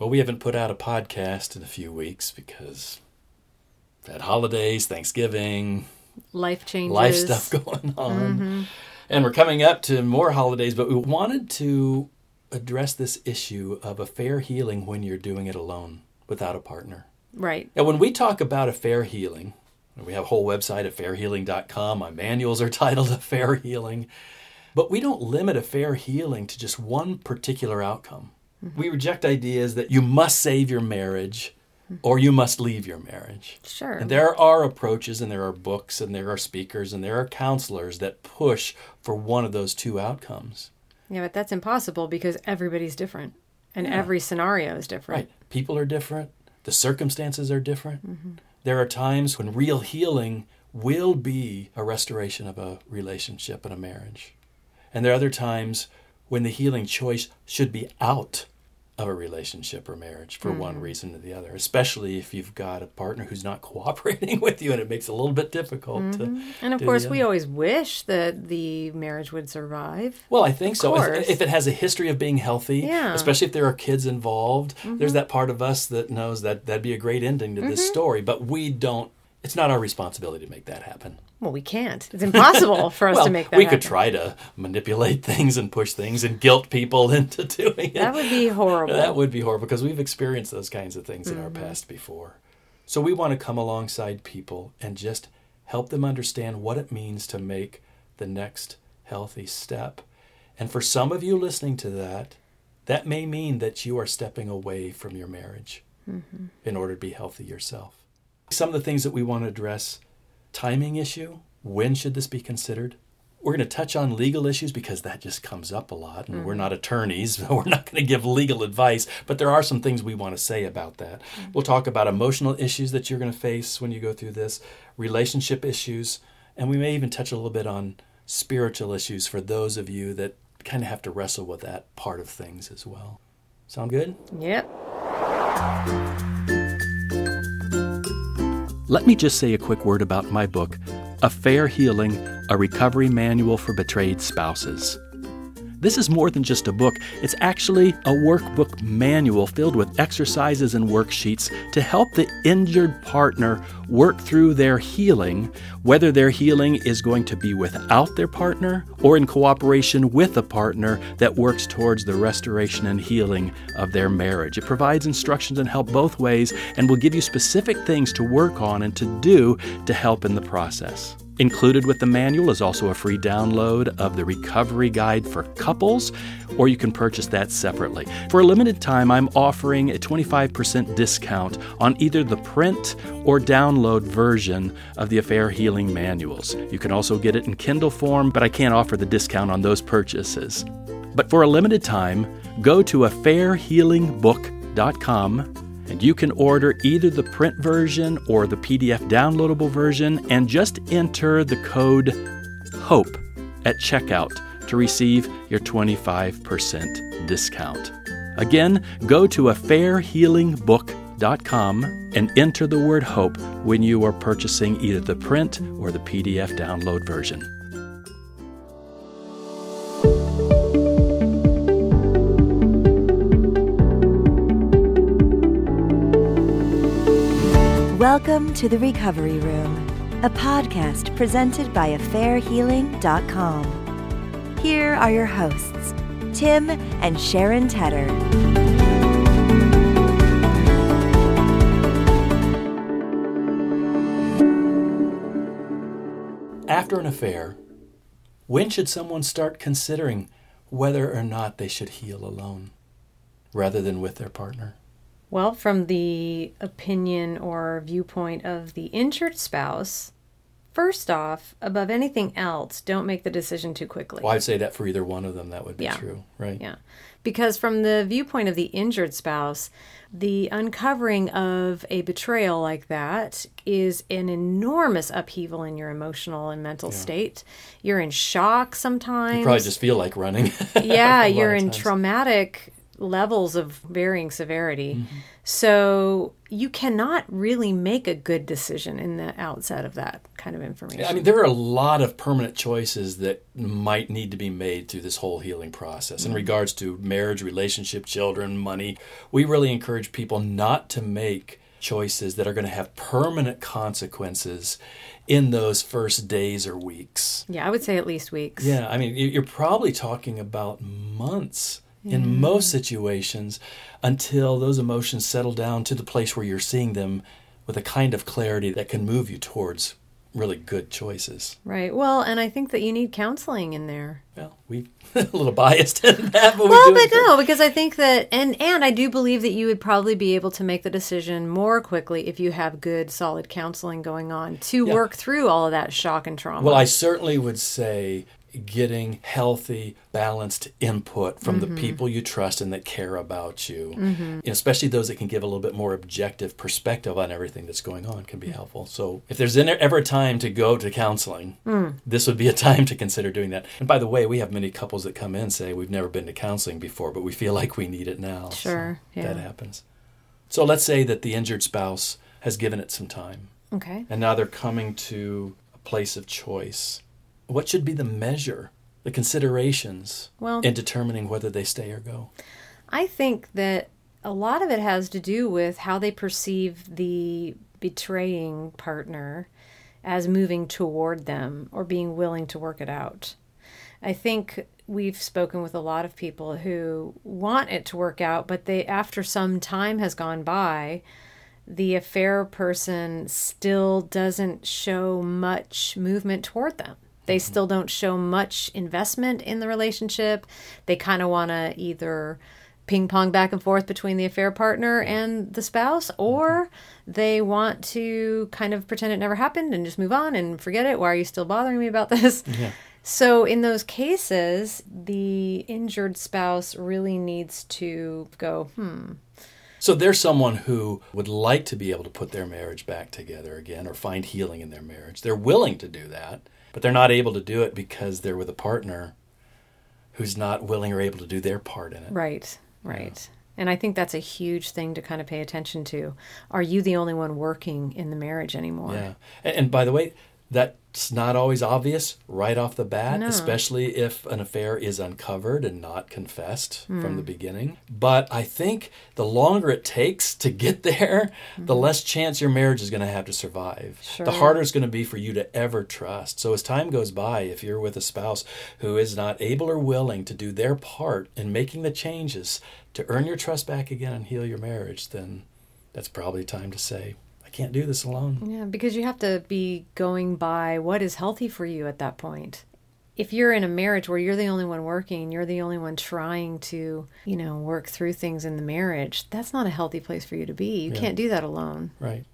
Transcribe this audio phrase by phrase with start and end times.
[0.00, 3.00] Well, we haven't put out a podcast in a few weeks because
[4.02, 5.84] we've had holidays, Thanksgiving,
[6.32, 6.94] Life changes.
[6.94, 8.38] life stuff going on.
[8.38, 8.62] Mm-hmm.
[9.10, 12.08] And we're coming up to more holidays, but we wanted to
[12.50, 17.04] address this issue of affair healing when you're doing it alone without a partner.
[17.34, 17.70] Right.
[17.76, 19.52] And when we talk about affair healing,
[20.02, 21.98] we have a whole website, at affairhealing.com.
[21.98, 24.06] My manuals are titled Affair Healing.
[24.74, 28.30] But we don't limit affair healing to just one particular outcome.
[28.76, 31.54] We reject ideas that you must save your marriage
[32.02, 33.58] or you must leave your marriage.
[33.64, 33.92] Sure.
[33.92, 37.26] And there are approaches and there are books and there are speakers and there are
[37.26, 40.70] counselors that push for one of those two outcomes.
[41.08, 43.34] Yeah, but that's impossible because everybody's different
[43.74, 45.28] and every scenario is different.
[45.28, 45.50] Right.
[45.50, 46.30] People are different.
[46.64, 48.06] The circumstances are different.
[48.06, 48.30] Mm-hmm.
[48.62, 53.78] There are times when real healing will be a restoration of a relationship and a
[53.78, 54.34] marriage.
[54.92, 55.88] And there are other times
[56.28, 58.46] when the healing choice should be out
[59.00, 60.82] of a relationship or marriage for one mm.
[60.82, 64.72] reason or the other, especially if you've got a partner who's not cooperating with you
[64.72, 66.18] and it makes it a little bit difficult to.
[66.18, 66.50] Mm-hmm.
[66.62, 70.22] And of course, we always wish that the marriage would survive.
[70.30, 70.94] Well, I think so.
[70.94, 71.18] course.
[71.18, 73.00] If, if it has a history of being healthy, Yeah.
[73.00, 73.14] Mm-hmm.
[73.14, 75.12] especially if there are kids involved, there's mm-hmm.
[75.14, 77.92] that part of us that knows that that'd be a great ending to this mm-hmm.
[77.92, 78.20] story.
[78.20, 79.10] But we don't.
[79.42, 81.18] It's not our responsibility to make that happen.
[81.40, 82.06] Well, we can't.
[82.12, 83.58] It's impossible for us well, to make that happen.
[83.58, 83.80] we happen.
[83.80, 87.94] could try to manipulate things and push things and guilt people into doing it.
[87.94, 88.94] That would be horrible.
[88.94, 91.44] That would be horrible because we've experienced those kinds of things in Mm-hmm.
[91.44, 92.34] our past before.
[92.84, 95.28] So we want to come alongside people and just
[95.64, 97.82] help them understand what it means to make
[98.18, 100.02] the next healthy step.
[100.58, 102.36] And for some of you listening to that,
[102.86, 106.46] that may mean that you are stepping away from your marriage Mm-hmm.
[106.64, 107.94] in order to be healthy yourself.
[108.50, 110.00] Some of the things that we want to address
[110.52, 112.96] timing issue, when should this be considered?
[113.40, 116.44] We're going to touch on legal issues because that just comes up a lot, and
[116.44, 116.58] we're mm-hmm.
[116.58, 117.36] not attorneys.
[117.46, 120.36] so We're not going to give legal advice, but there are some things we want
[120.36, 121.22] to say about that.
[121.22, 121.52] Mm-hmm.
[121.52, 124.60] We'll talk about emotional issues that you're going to face when you go through this,
[124.96, 126.18] relationship issues,
[126.56, 130.12] and we may even touch a little bit on spiritual issues for those of you
[130.14, 133.20] that kind of have to wrestle with that part of things as well.
[133.68, 134.16] Sound good?
[134.38, 134.68] Yep.
[138.90, 140.76] Let me just say a quick word about my book,
[141.22, 142.18] Affair Healing
[142.48, 144.98] A Recovery Manual for Betrayed Spouses.
[145.80, 150.74] This is more than just a book, it's actually a workbook manual filled with exercises
[150.74, 155.50] and worksheets to help the injured partner work through their healing,
[155.82, 160.42] whether their healing is going to be without their partner or in cooperation with a
[160.42, 164.58] partner that works towards the restoration and healing of their marriage.
[164.58, 168.60] It provides instructions and help both ways and will give you specific things to work
[168.60, 171.16] on and to do to help in the process.
[171.40, 176.12] Included with the manual is also a free download of the Recovery Guide for Couples,
[176.58, 178.06] or you can purchase that separately.
[178.28, 184.02] For a limited time, I'm offering a 25% discount on either the print or download
[184.02, 186.54] version of the Affair Healing Manuals.
[186.70, 189.62] You can also get it in Kindle form, but I can't offer the discount on
[189.62, 190.66] those purchases.
[191.14, 192.26] But for a limited time,
[192.60, 199.68] go to affairhealingbook.com and you can order either the print version or the PDF downloadable
[199.68, 202.08] version and just enter the code
[202.72, 203.18] HOPE
[203.64, 204.32] at checkout
[204.68, 207.92] to receive your 25% discount.
[208.36, 211.84] Again, go to affairhealingbook.com
[212.14, 216.56] and enter the word HOPE when you are purchasing either the print or the PDF
[216.56, 217.59] download version.
[228.10, 229.86] Welcome to the Recovery Room,
[230.24, 234.58] a podcast presented by AffairHealing.com.
[234.58, 235.94] Here are your hosts,
[236.32, 238.08] Tim and Sharon Tedder.
[246.66, 247.56] After an affair,
[248.48, 250.28] when should someone start considering
[250.68, 252.72] whether or not they should heal alone
[253.54, 254.74] rather than with their partner?
[255.30, 260.12] Well, from the opinion or viewpoint of the injured spouse,
[260.72, 264.22] first off, above anything else, don't make the decision too quickly.
[264.22, 265.96] Well, I'd say that for either one of them, that would be Yeah.
[265.96, 266.60] true, right?
[266.60, 266.76] Yeah.
[267.22, 269.68] Because from the viewpoint of the injured spouse,
[270.12, 276.62] the uncovering of a betrayal like that is an enormous upheaval in your emotional and
[276.62, 277.44] mental state.
[277.82, 279.36] You're in shock sometimes.
[279.38, 280.50] You probably just feel like running.
[280.82, 281.76] yeah, you're in times.
[281.76, 284.94] traumatic levels of varying severity.
[284.94, 285.16] Mm-hmm.
[285.42, 290.62] So you cannot really make a good decision in the outset of that kind of
[290.62, 291.06] information.
[291.06, 294.88] I mean, there are a lot of permanent choices that might need to be made
[294.88, 296.36] through this whole healing process in mm-hmm.
[296.36, 298.98] regards to marriage, relationship, children, money.
[299.32, 304.76] We really encourage people not to make choices that are going to have permanent consequences
[305.26, 307.46] in those first days or weeks.
[307.48, 308.64] yeah, I would say at least weeks.
[308.64, 313.60] Yeah, I mean, you- you're probably talking about months in most situations
[314.02, 317.22] until those emotions settle down to the place where you're seeing them
[317.66, 319.94] with a kind of clarity that can move you towards
[320.32, 321.56] really good choices.
[321.64, 321.94] Right.
[321.94, 324.22] Well, and I think that you need counseling in there.
[324.36, 324.86] Well, we
[325.16, 328.84] a little biased in that, but Well, but no, because I think that, and and
[328.84, 332.28] I do believe that you would probably be able to make the decision more quickly
[332.28, 334.94] if you have good, solid counseling going on to Yeah.
[334.94, 336.64] work through all of that shock and trauma.
[336.64, 338.24] Well, I certainly would say
[338.66, 341.76] getting healthy, balanced input from the mm-hmm.
[341.76, 344.34] people you trust and that care about you, mm-hmm.
[344.36, 347.80] know, especially those that can give a little bit more objective perspective on everything that's
[347.80, 348.54] going on, can be mm.
[348.54, 348.86] helpful.
[348.86, 351.94] So, if there's ever a time to go to counseling, mm.
[352.06, 353.66] this would be a time to consider doing that.
[353.78, 356.08] And by the way, we have many couples that come in and say we've never
[356.08, 358.50] been to counseling before, but we feel like we need it now.
[358.50, 359.84] So Sure, that happens.
[360.48, 364.06] So let's say that the injured spouse has given it some time okay.
[364.10, 367.02] and now they're coming to a place of choice.
[367.50, 368.70] What should be the measure,
[369.02, 372.30] the considerations Well- in determining whether they stay or go?
[372.88, 373.88] I think that
[374.22, 379.48] a lot of it has to do with how they perceive the betraying partner
[380.04, 383.34] as moving toward them or being willing to work it out.
[384.00, 388.46] I think we've spoken with a lot of people who want it to work out,
[388.46, 391.02] but they after some time has gone by,
[391.66, 396.96] the affair person still doesn't show much movement toward them.
[397.30, 400.48] They still don't show much investment in the relationship.
[400.86, 402.40] They kind of want to either
[402.88, 406.70] ping pong back and forth between the affair partner and the spouse, or
[407.06, 410.86] they want to kind of pretend it never happened and just move on and forget
[410.86, 410.98] it.
[410.98, 412.42] Why are you still bothering me about this?
[413.02, 419.12] So, in those cases, the injured spouse really needs to go, hmm,
[419.78, 423.56] So there's someone who would like to be able to put their marriage back together
[423.56, 425.22] again or find healing in their marriage.
[425.22, 428.48] They're willing to do that, but they're not able to do it because they're with
[428.48, 429.14] a partner
[430.12, 432.12] who's not willing or able to do their part in it.
[432.12, 433.28] Right, right.
[433.56, 436.14] And I think that's a huge thing to kind of pay attention to.
[436.50, 438.94] Are you the only one working in the marriage anymore?
[438.94, 439.14] Yeah.
[439.44, 440.14] And, and by the way,
[440.92, 443.28] that's not always obvious right off the bat, No.
[443.28, 447.16] especially if an affair is uncovered and not confessed from hmm.
[447.16, 447.78] the beginning.
[447.88, 451.80] But I think the longer it takes to get there, the mm-hmm.
[451.80, 454.00] less chance your marriage is going to have to survive.
[454.02, 454.26] Sure.
[454.26, 456.40] The harder it's going to be for you to ever trust.
[456.40, 458.44] So as time goes by, if you're with a spouse
[458.80, 462.60] who is not able or willing to do their part in making the changes
[462.94, 465.44] to earn your trust back again and heal your marriage, then
[465.92, 467.14] that's probably time to say,
[467.60, 468.38] can't do this alone.
[468.46, 472.16] Yeah, because you have to be going by what is healthy for you at that
[472.16, 472.64] point.
[473.16, 475.94] If you're in a marriage where you're the only one working, you're the only one
[475.94, 480.24] trying to, you know, work through things in the marriage, that's not a healthy place
[480.24, 480.80] for you to be.
[480.80, 481.90] You can't do that alone.
[482.00, 482.24] Right.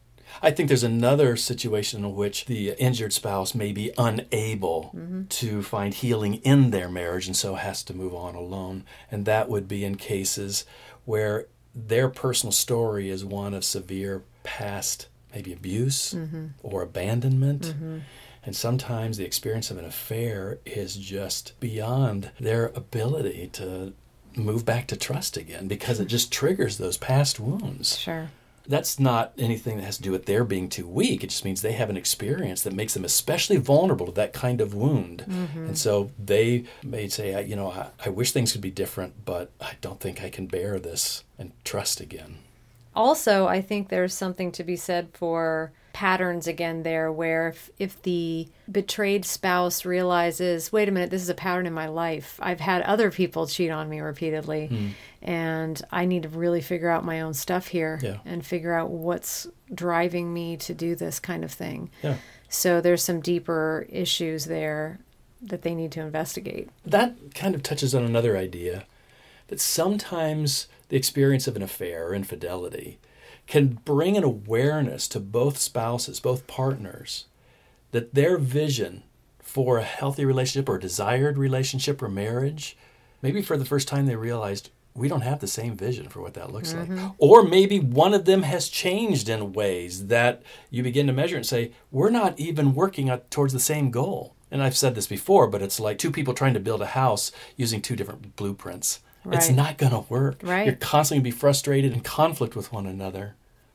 [0.42, 5.24] I think there's another situation in which the injured spouse may be unable mm-hmm.
[5.24, 8.84] to find healing in their marriage and so has to move on alone.
[9.10, 10.64] And that would be in cases
[11.04, 16.46] where their personal story is one of severe past, maybe abuse mm-hmm.
[16.62, 17.62] or abandonment.
[17.62, 17.98] Mm-hmm.
[18.42, 23.92] And sometimes the experience of an affair is just beyond their ability to
[24.34, 28.28] move back to trust again because it just triggers those past wounds Sure.
[28.66, 31.22] that's not anything that has to do with their being too weak.
[31.24, 34.60] It just means they have an experience that makes them especially vulnerable to that kind
[34.62, 35.24] of wound.
[35.28, 35.66] Mm-hmm.
[35.66, 39.24] And so they may say, I- you know, I, I wish things could be different,
[39.26, 42.38] but I don't think I can bear this and trust again.
[42.96, 48.02] Also, I think there's something to be said for patterns again there where if, if
[48.02, 52.38] the betrayed spouse realizes, wait a minute, this is a pattern in my life.
[52.42, 54.88] I've had other people cheat on me repeatedly hmm.
[55.22, 58.18] and I need to really figure out my own stuff here Yeah.
[58.26, 61.90] and figure out what's driving me to do this kind of thing.
[62.02, 62.16] Yeah.
[62.50, 64.98] So there's some deeper issues there
[65.40, 66.68] that they need to investigate.
[66.84, 68.84] That kind of touches on another idea
[69.48, 72.98] that sometimes the experience of an affair or infidelity
[73.46, 77.26] can bring an awareness to both spouses, both partners,
[77.92, 79.02] that their vision
[79.38, 82.76] for a healthy relationship or desired relationship or marriage,
[83.22, 86.34] maybe for the first time they realized we don't have the same vision for what
[86.34, 86.88] that looks like.
[86.88, 87.08] Mm-hmm.
[87.18, 91.46] Or maybe one of them has changed in ways that you begin to measure and
[91.46, 94.34] say, we're not even working towards the same goal.
[94.50, 97.30] And I've said this before, but it's like two people trying to build a house
[97.56, 99.00] using two different blueprints.
[99.34, 100.40] It's not going to work.
[100.42, 100.66] Right.
[100.66, 103.34] You're constantly going to be frustrated and conflict with one another.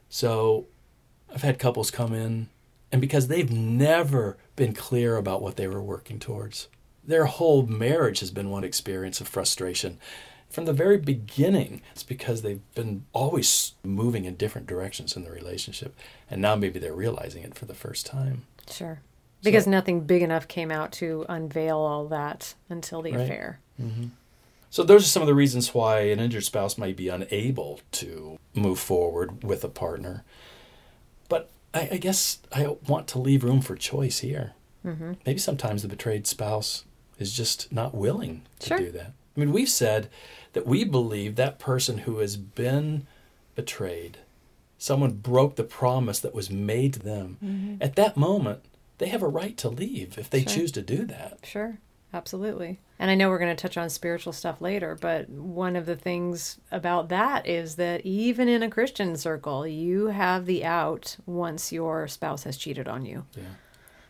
[0.10, 0.66] So
[1.34, 2.50] I've had couples come in,
[2.92, 6.68] and because they've never been clear about what they were working towards,
[7.04, 9.98] their whole marriage has been one experience of frustration.
[10.50, 15.32] From the very beginning, it's because they've been always moving in different directions in the
[15.32, 15.96] relationship.
[16.30, 18.44] And now maybe they're realizing it for the first time.
[18.70, 19.00] Sure.
[19.44, 23.22] Because nothing big enough came out to unveil all that until the Right.
[23.22, 23.60] affair.
[23.82, 24.08] Mm-hmm.
[24.72, 28.40] So those are some of the reasons why an injured spouse might be unable to
[28.56, 30.24] move forward with a partner.
[31.30, 34.54] But I, I guess I want to leave room for choice here.
[34.86, 35.14] Mm-hmm.
[35.26, 36.86] Maybe sometimes the betrayed spouse
[37.20, 38.78] is just not willing to Sure.
[38.78, 39.12] do that.
[39.36, 40.10] I mean, we've said
[40.54, 43.06] that we believe that person who has been
[43.56, 44.20] betrayed,
[44.78, 47.78] someone broke the promise that was made to them.
[47.82, 48.62] At that moment,
[49.00, 50.54] they have a right to leave if they Sure.
[50.54, 51.40] choose to do that.
[51.44, 51.78] Sure,
[52.14, 52.80] absolutely.
[53.02, 55.96] And I know we're going to touch on spiritual stuff later, but one of the
[55.96, 61.72] things about that is that even in a Christian circle, you have the out once
[61.72, 63.26] your spouse has cheated on you.
[63.36, 63.56] Yeah.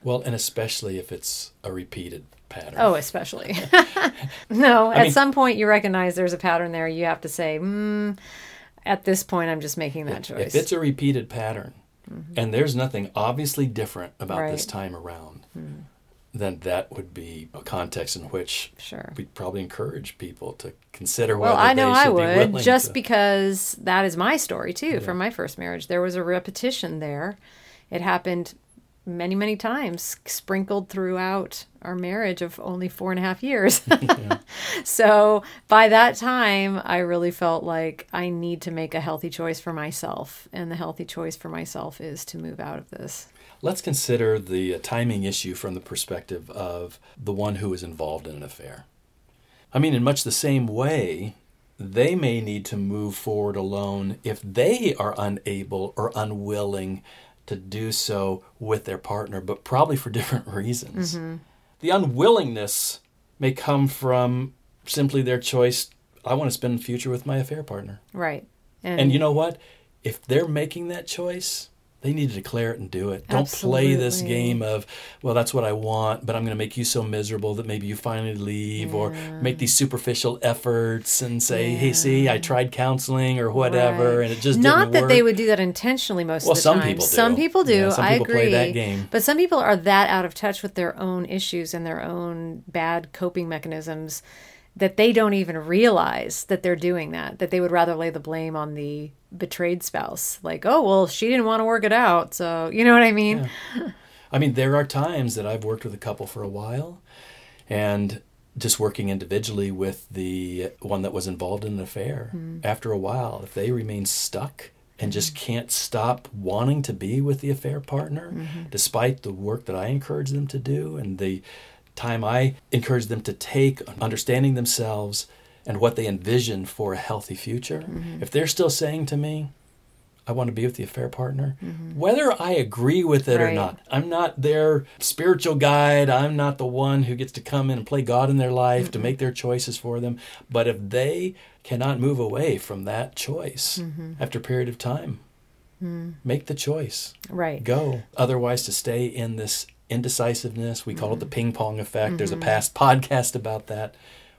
[0.04, 2.74] Well, and especially if it's a repeated pattern.
[2.76, 3.56] Oh, especially.
[4.50, 6.90] no, I at mean- some point you recognize there's a pattern there.
[6.90, 8.18] You have to say, mm,
[8.86, 10.48] at this point, I'm just making that choice.
[10.48, 11.76] If it's a repeated pattern
[12.36, 15.46] and there's nothing obviously different about this time around,
[16.34, 19.14] then that would be a context in which sure.
[19.18, 22.38] we'd probably encourage people to consider Well, whether I know they I should be would,
[22.52, 25.88] willing just to- because that is my story too from my first marriage.
[25.88, 27.38] There was a repetition there.
[27.90, 28.54] It happened
[29.06, 33.82] many, many times, sprinkled throughout our marriage of only four and a half years.
[34.84, 39.60] so by that time, I really felt like I need to make a healthy choice
[39.60, 40.48] for myself.
[40.54, 43.28] And the healthy choice for myself is to move out of this.
[43.62, 48.28] Let's consider the uh, timing issue from the perspective of the one who is involved
[48.28, 48.86] in an affair.
[49.74, 51.36] I mean, in much the same way,
[51.80, 57.04] they may need to move forward alone if they are unable or unwilling
[57.46, 61.18] to do so with their partner, but probably for different reasons.
[61.80, 63.00] The unwillingness
[63.40, 64.54] may come from
[64.86, 65.90] simply their choice
[66.26, 68.00] I want to spend the future with my affair partner.
[68.14, 68.48] Right.
[68.84, 69.58] And you know what?
[70.04, 71.70] If they're making that choice,
[72.02, 73.28] they need to declare it and do it.
[73.28, 74.86] Don't play this game of,
[75.22, 77.86] well, that's what I want, but I'm going to make you so miserable that maybe
[77.88, 83.40] you finally leave, or make these superficial efforts and say, hey, see, I tried counseling
[83.40, 84.24] or whatever, Right.
[84.26, 85.10] and it just not that work.
[85.10, 86.88] they would do that intentionally most Well, of the some time.
[86.88, 87.12] people do.
[87.12, 87.74] Some people do.
[87.76, 88.36] Yeah, some I people agree.
[88.42, 89.08] play that game.
[89.12, 92.64] But some people are that out of touch with their own issues and their own
[92.68, 94.24] bad coping mechanisms
[94.76, 97.40] that they don't even realize that they're doing that.
[97.40, 100.40] That they would rather lay the blame on the betrayed spouse.
[100.44, 103.12] Like, oh well, she didn't want to work it out, so you know what I
[103.12, 103.50] mean.
[104.32, 107.02] I mean, there are times that I've worked with a couple for a while
[107.70, 108.22] and
[108.58, 112.30] just working individually with the one that was involved in an affair.
[112.32, 112.60] Hmm.
[112.64, 115.14] After a while, if they remain stuck and hmm.
[115.14, 118.64] just can't stop wanting to be with the affair partner, mm-hmm.
[118.70, 121.42] despite the work that I encourage them to do and the
[121.96, 125.28] time I encourage them to take understanding themselves
[125.66, 128.22] and what they envision for a healthy future, mm-hmm.
[128.22, 129.50] if they're still saying to me,
[130.28, 132.00] I want to be with the affair partner, mm-hmm.
[132.00, 133.80] whether I agree with it or not.
[133.90, 136.10] I'm not their spiritual guide.
[136.10, 138.92] I'm not the one who gets to come in and play God in their life
[138.92, 139.04] to mm-hmm.
[139.04, 140.20] make their choices for them.
[140.50, 143.82] But if they cannot move away from that choice
[144.20, 145.20] after a period of time,
[145.82, 146.14] mm.
[146.24, 147.14] make the choice.
[147.30, 147.64] Right.
[147.64, 148.04] Go.
[148.16, 151.32] Otherwise, to stay in this indecisiveness, we call it the mm-hmm.
[151.32, 152.18] ping pong effect.
[152.18, 152.44] There's a mm-hmm.
[152.44, 153.96] past podcast about that.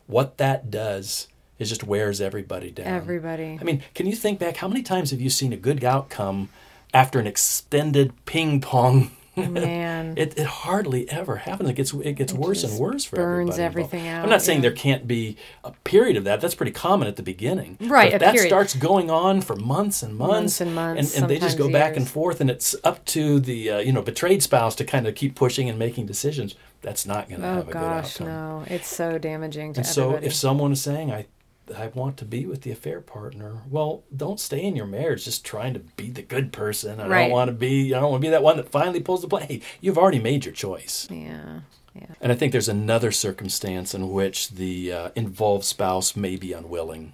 [0.06, 1.28] What that does
[1.59, 2.87] is just wears everybody down.
[2.87, 3.59] Everybody.
[3.61, 4.56] I mean, can you think back?
[4.56, 6.49] How many times have you seen a good outcome
[6.92, 9.12] after an extended ping pong?
[9.37, 10.15] Man.
[10.17, 11.71] it, it hardly ever happens.
[11.71, 13.62] It gets it gets worse and worse for burns everybody.
[13.62, 14.69] everything out, I'm not saying yeah.
[14.69, 16.41] there can't be a period of that.
[16.41, 17.79] That's pretty common at the beginning.
[17.81, 18.49] Right, a that period.
[18.49, 21.65] starts going on for months and months, Months and months, and, and they just go
[21.65, 24.85] sometimes back and forth, and it's up to the uh, you know betrayed spouse to
[24.85, 26.55] kind of keep pushing and making decisions.
[26.83, 28.67] That's not going to oh have a gosh, good outcome.
[28.69, 28.75] no.
[28.75, 31.27] It's so damaging to And so, if someone is saying, "I,
[31.76, 35.45] I want to be with the affair partner," well, don't stay in your marriage just
[35.45, 37.00] trying to be the good person.
[37.00, 37.23] I Right.
[37.23, 37.95] don't want to be.
[37.95, 39.45] I don't want to be that one that finally pulls the play.
[39.47, 41.07] Hey, you've already made your choice.
[41.11, 41.61] yeah.
[41.95, 42.07] Yeah.
[42.23, 47.12] And I think there's another circumstance in which the uh, involved spouse may be unwilling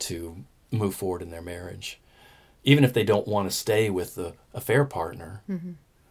[0.00, 1.98] to move forward in their marriage,
[2.62, 5.42] even if they don't want to stay with the affair partner.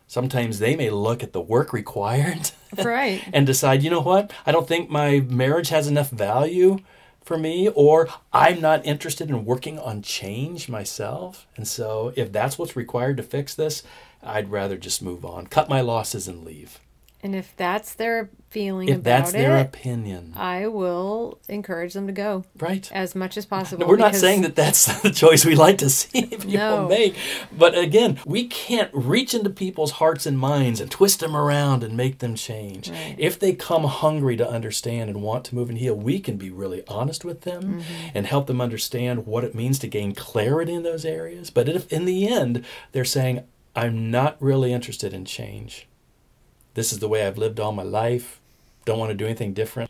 [0.07, 3.21] Sometimes they may look at the work required Right.
[3.33, 6.79] and decide, you know what, I don't think my marriage has enough value
[7.25, 11.47] for me, or I'm not interested in working on change myself.
[11.57, 13.83] And so, if that's what's required to fix this,
[14.23, 16.79] I'd rather just move on, cut my losses, and leave.
[17.23, 20.33] And if that's their feeling If about that's their it, opinion.
[20.35, 22.87] I will encourage them to go right.
[22.91, 23.87] as much as possible.
[23.87, 26.87] We're not saying that that's the choice we like to see people No.
[26.87, 27.15] make.
[27.51, 31.97] But again, we can't reach into people's hearts and minds and twist them around and
[31.97, 32.91] make them change.
[32.91, 33.15] Right.
[33.17, 36.51] If they come hungry to understand and want to move and heal, we can be
[36.51, 37.81] really honest with them Mm-hmm.
[38.13, 41.49] and help them understand what it means to gain clarity in those areas.
[41.49, 43.43] But if in the end they're saying,
[43.75, 45.87] I'm not really interested in change,
[46.75, 48.39] this is the way I've lived all my life,
[48.85, 49.89] don't want to do anything different.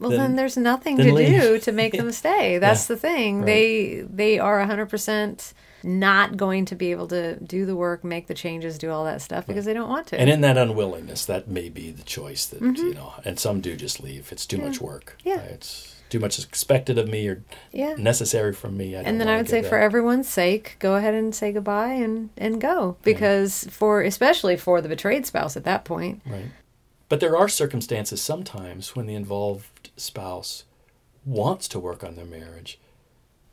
[0.00, 1.40] Well, then- then, there's nothing then to leave.
[1.40, 2.58] do to make them stay.
[2.58, 2.94] That's Yeah.
[2.96, 3.38] the thing.
[3.38, 3.46] Right.
[3.46, 5.52] They they are 100%
[5.84, 9.20] not going to be able to do the work, make the changes, do all that
[9.22, 10.20] stuff because they don't want to.
[10.20, 13.14] And in that unwillingness, that may be the choice that you know.
[13.24, 14.30] And some do just leave.
[14.32, 15.16] It's too much work.
[15.20, 15.28] Mm-hmm.
[15.28, 15.40] Yeah.
[15.54, 17.42] it's too much expected of me or
[17.72, 17.94] yeah.
[17.94, 18.94] necessary from me.
[18.94, 19.68] I and then I would say that.
[19.68, 24.82] for everyone's sake, go ahead and say goodbye and and go because for especially for
[24.82, 26.20] the betrayed spouse at that point.
[26.26, 26.46] right.
[27.08, 30.64] But there are circumstances sometimes when the involved spouse
[31.26, 32.78] wants to work on their marriage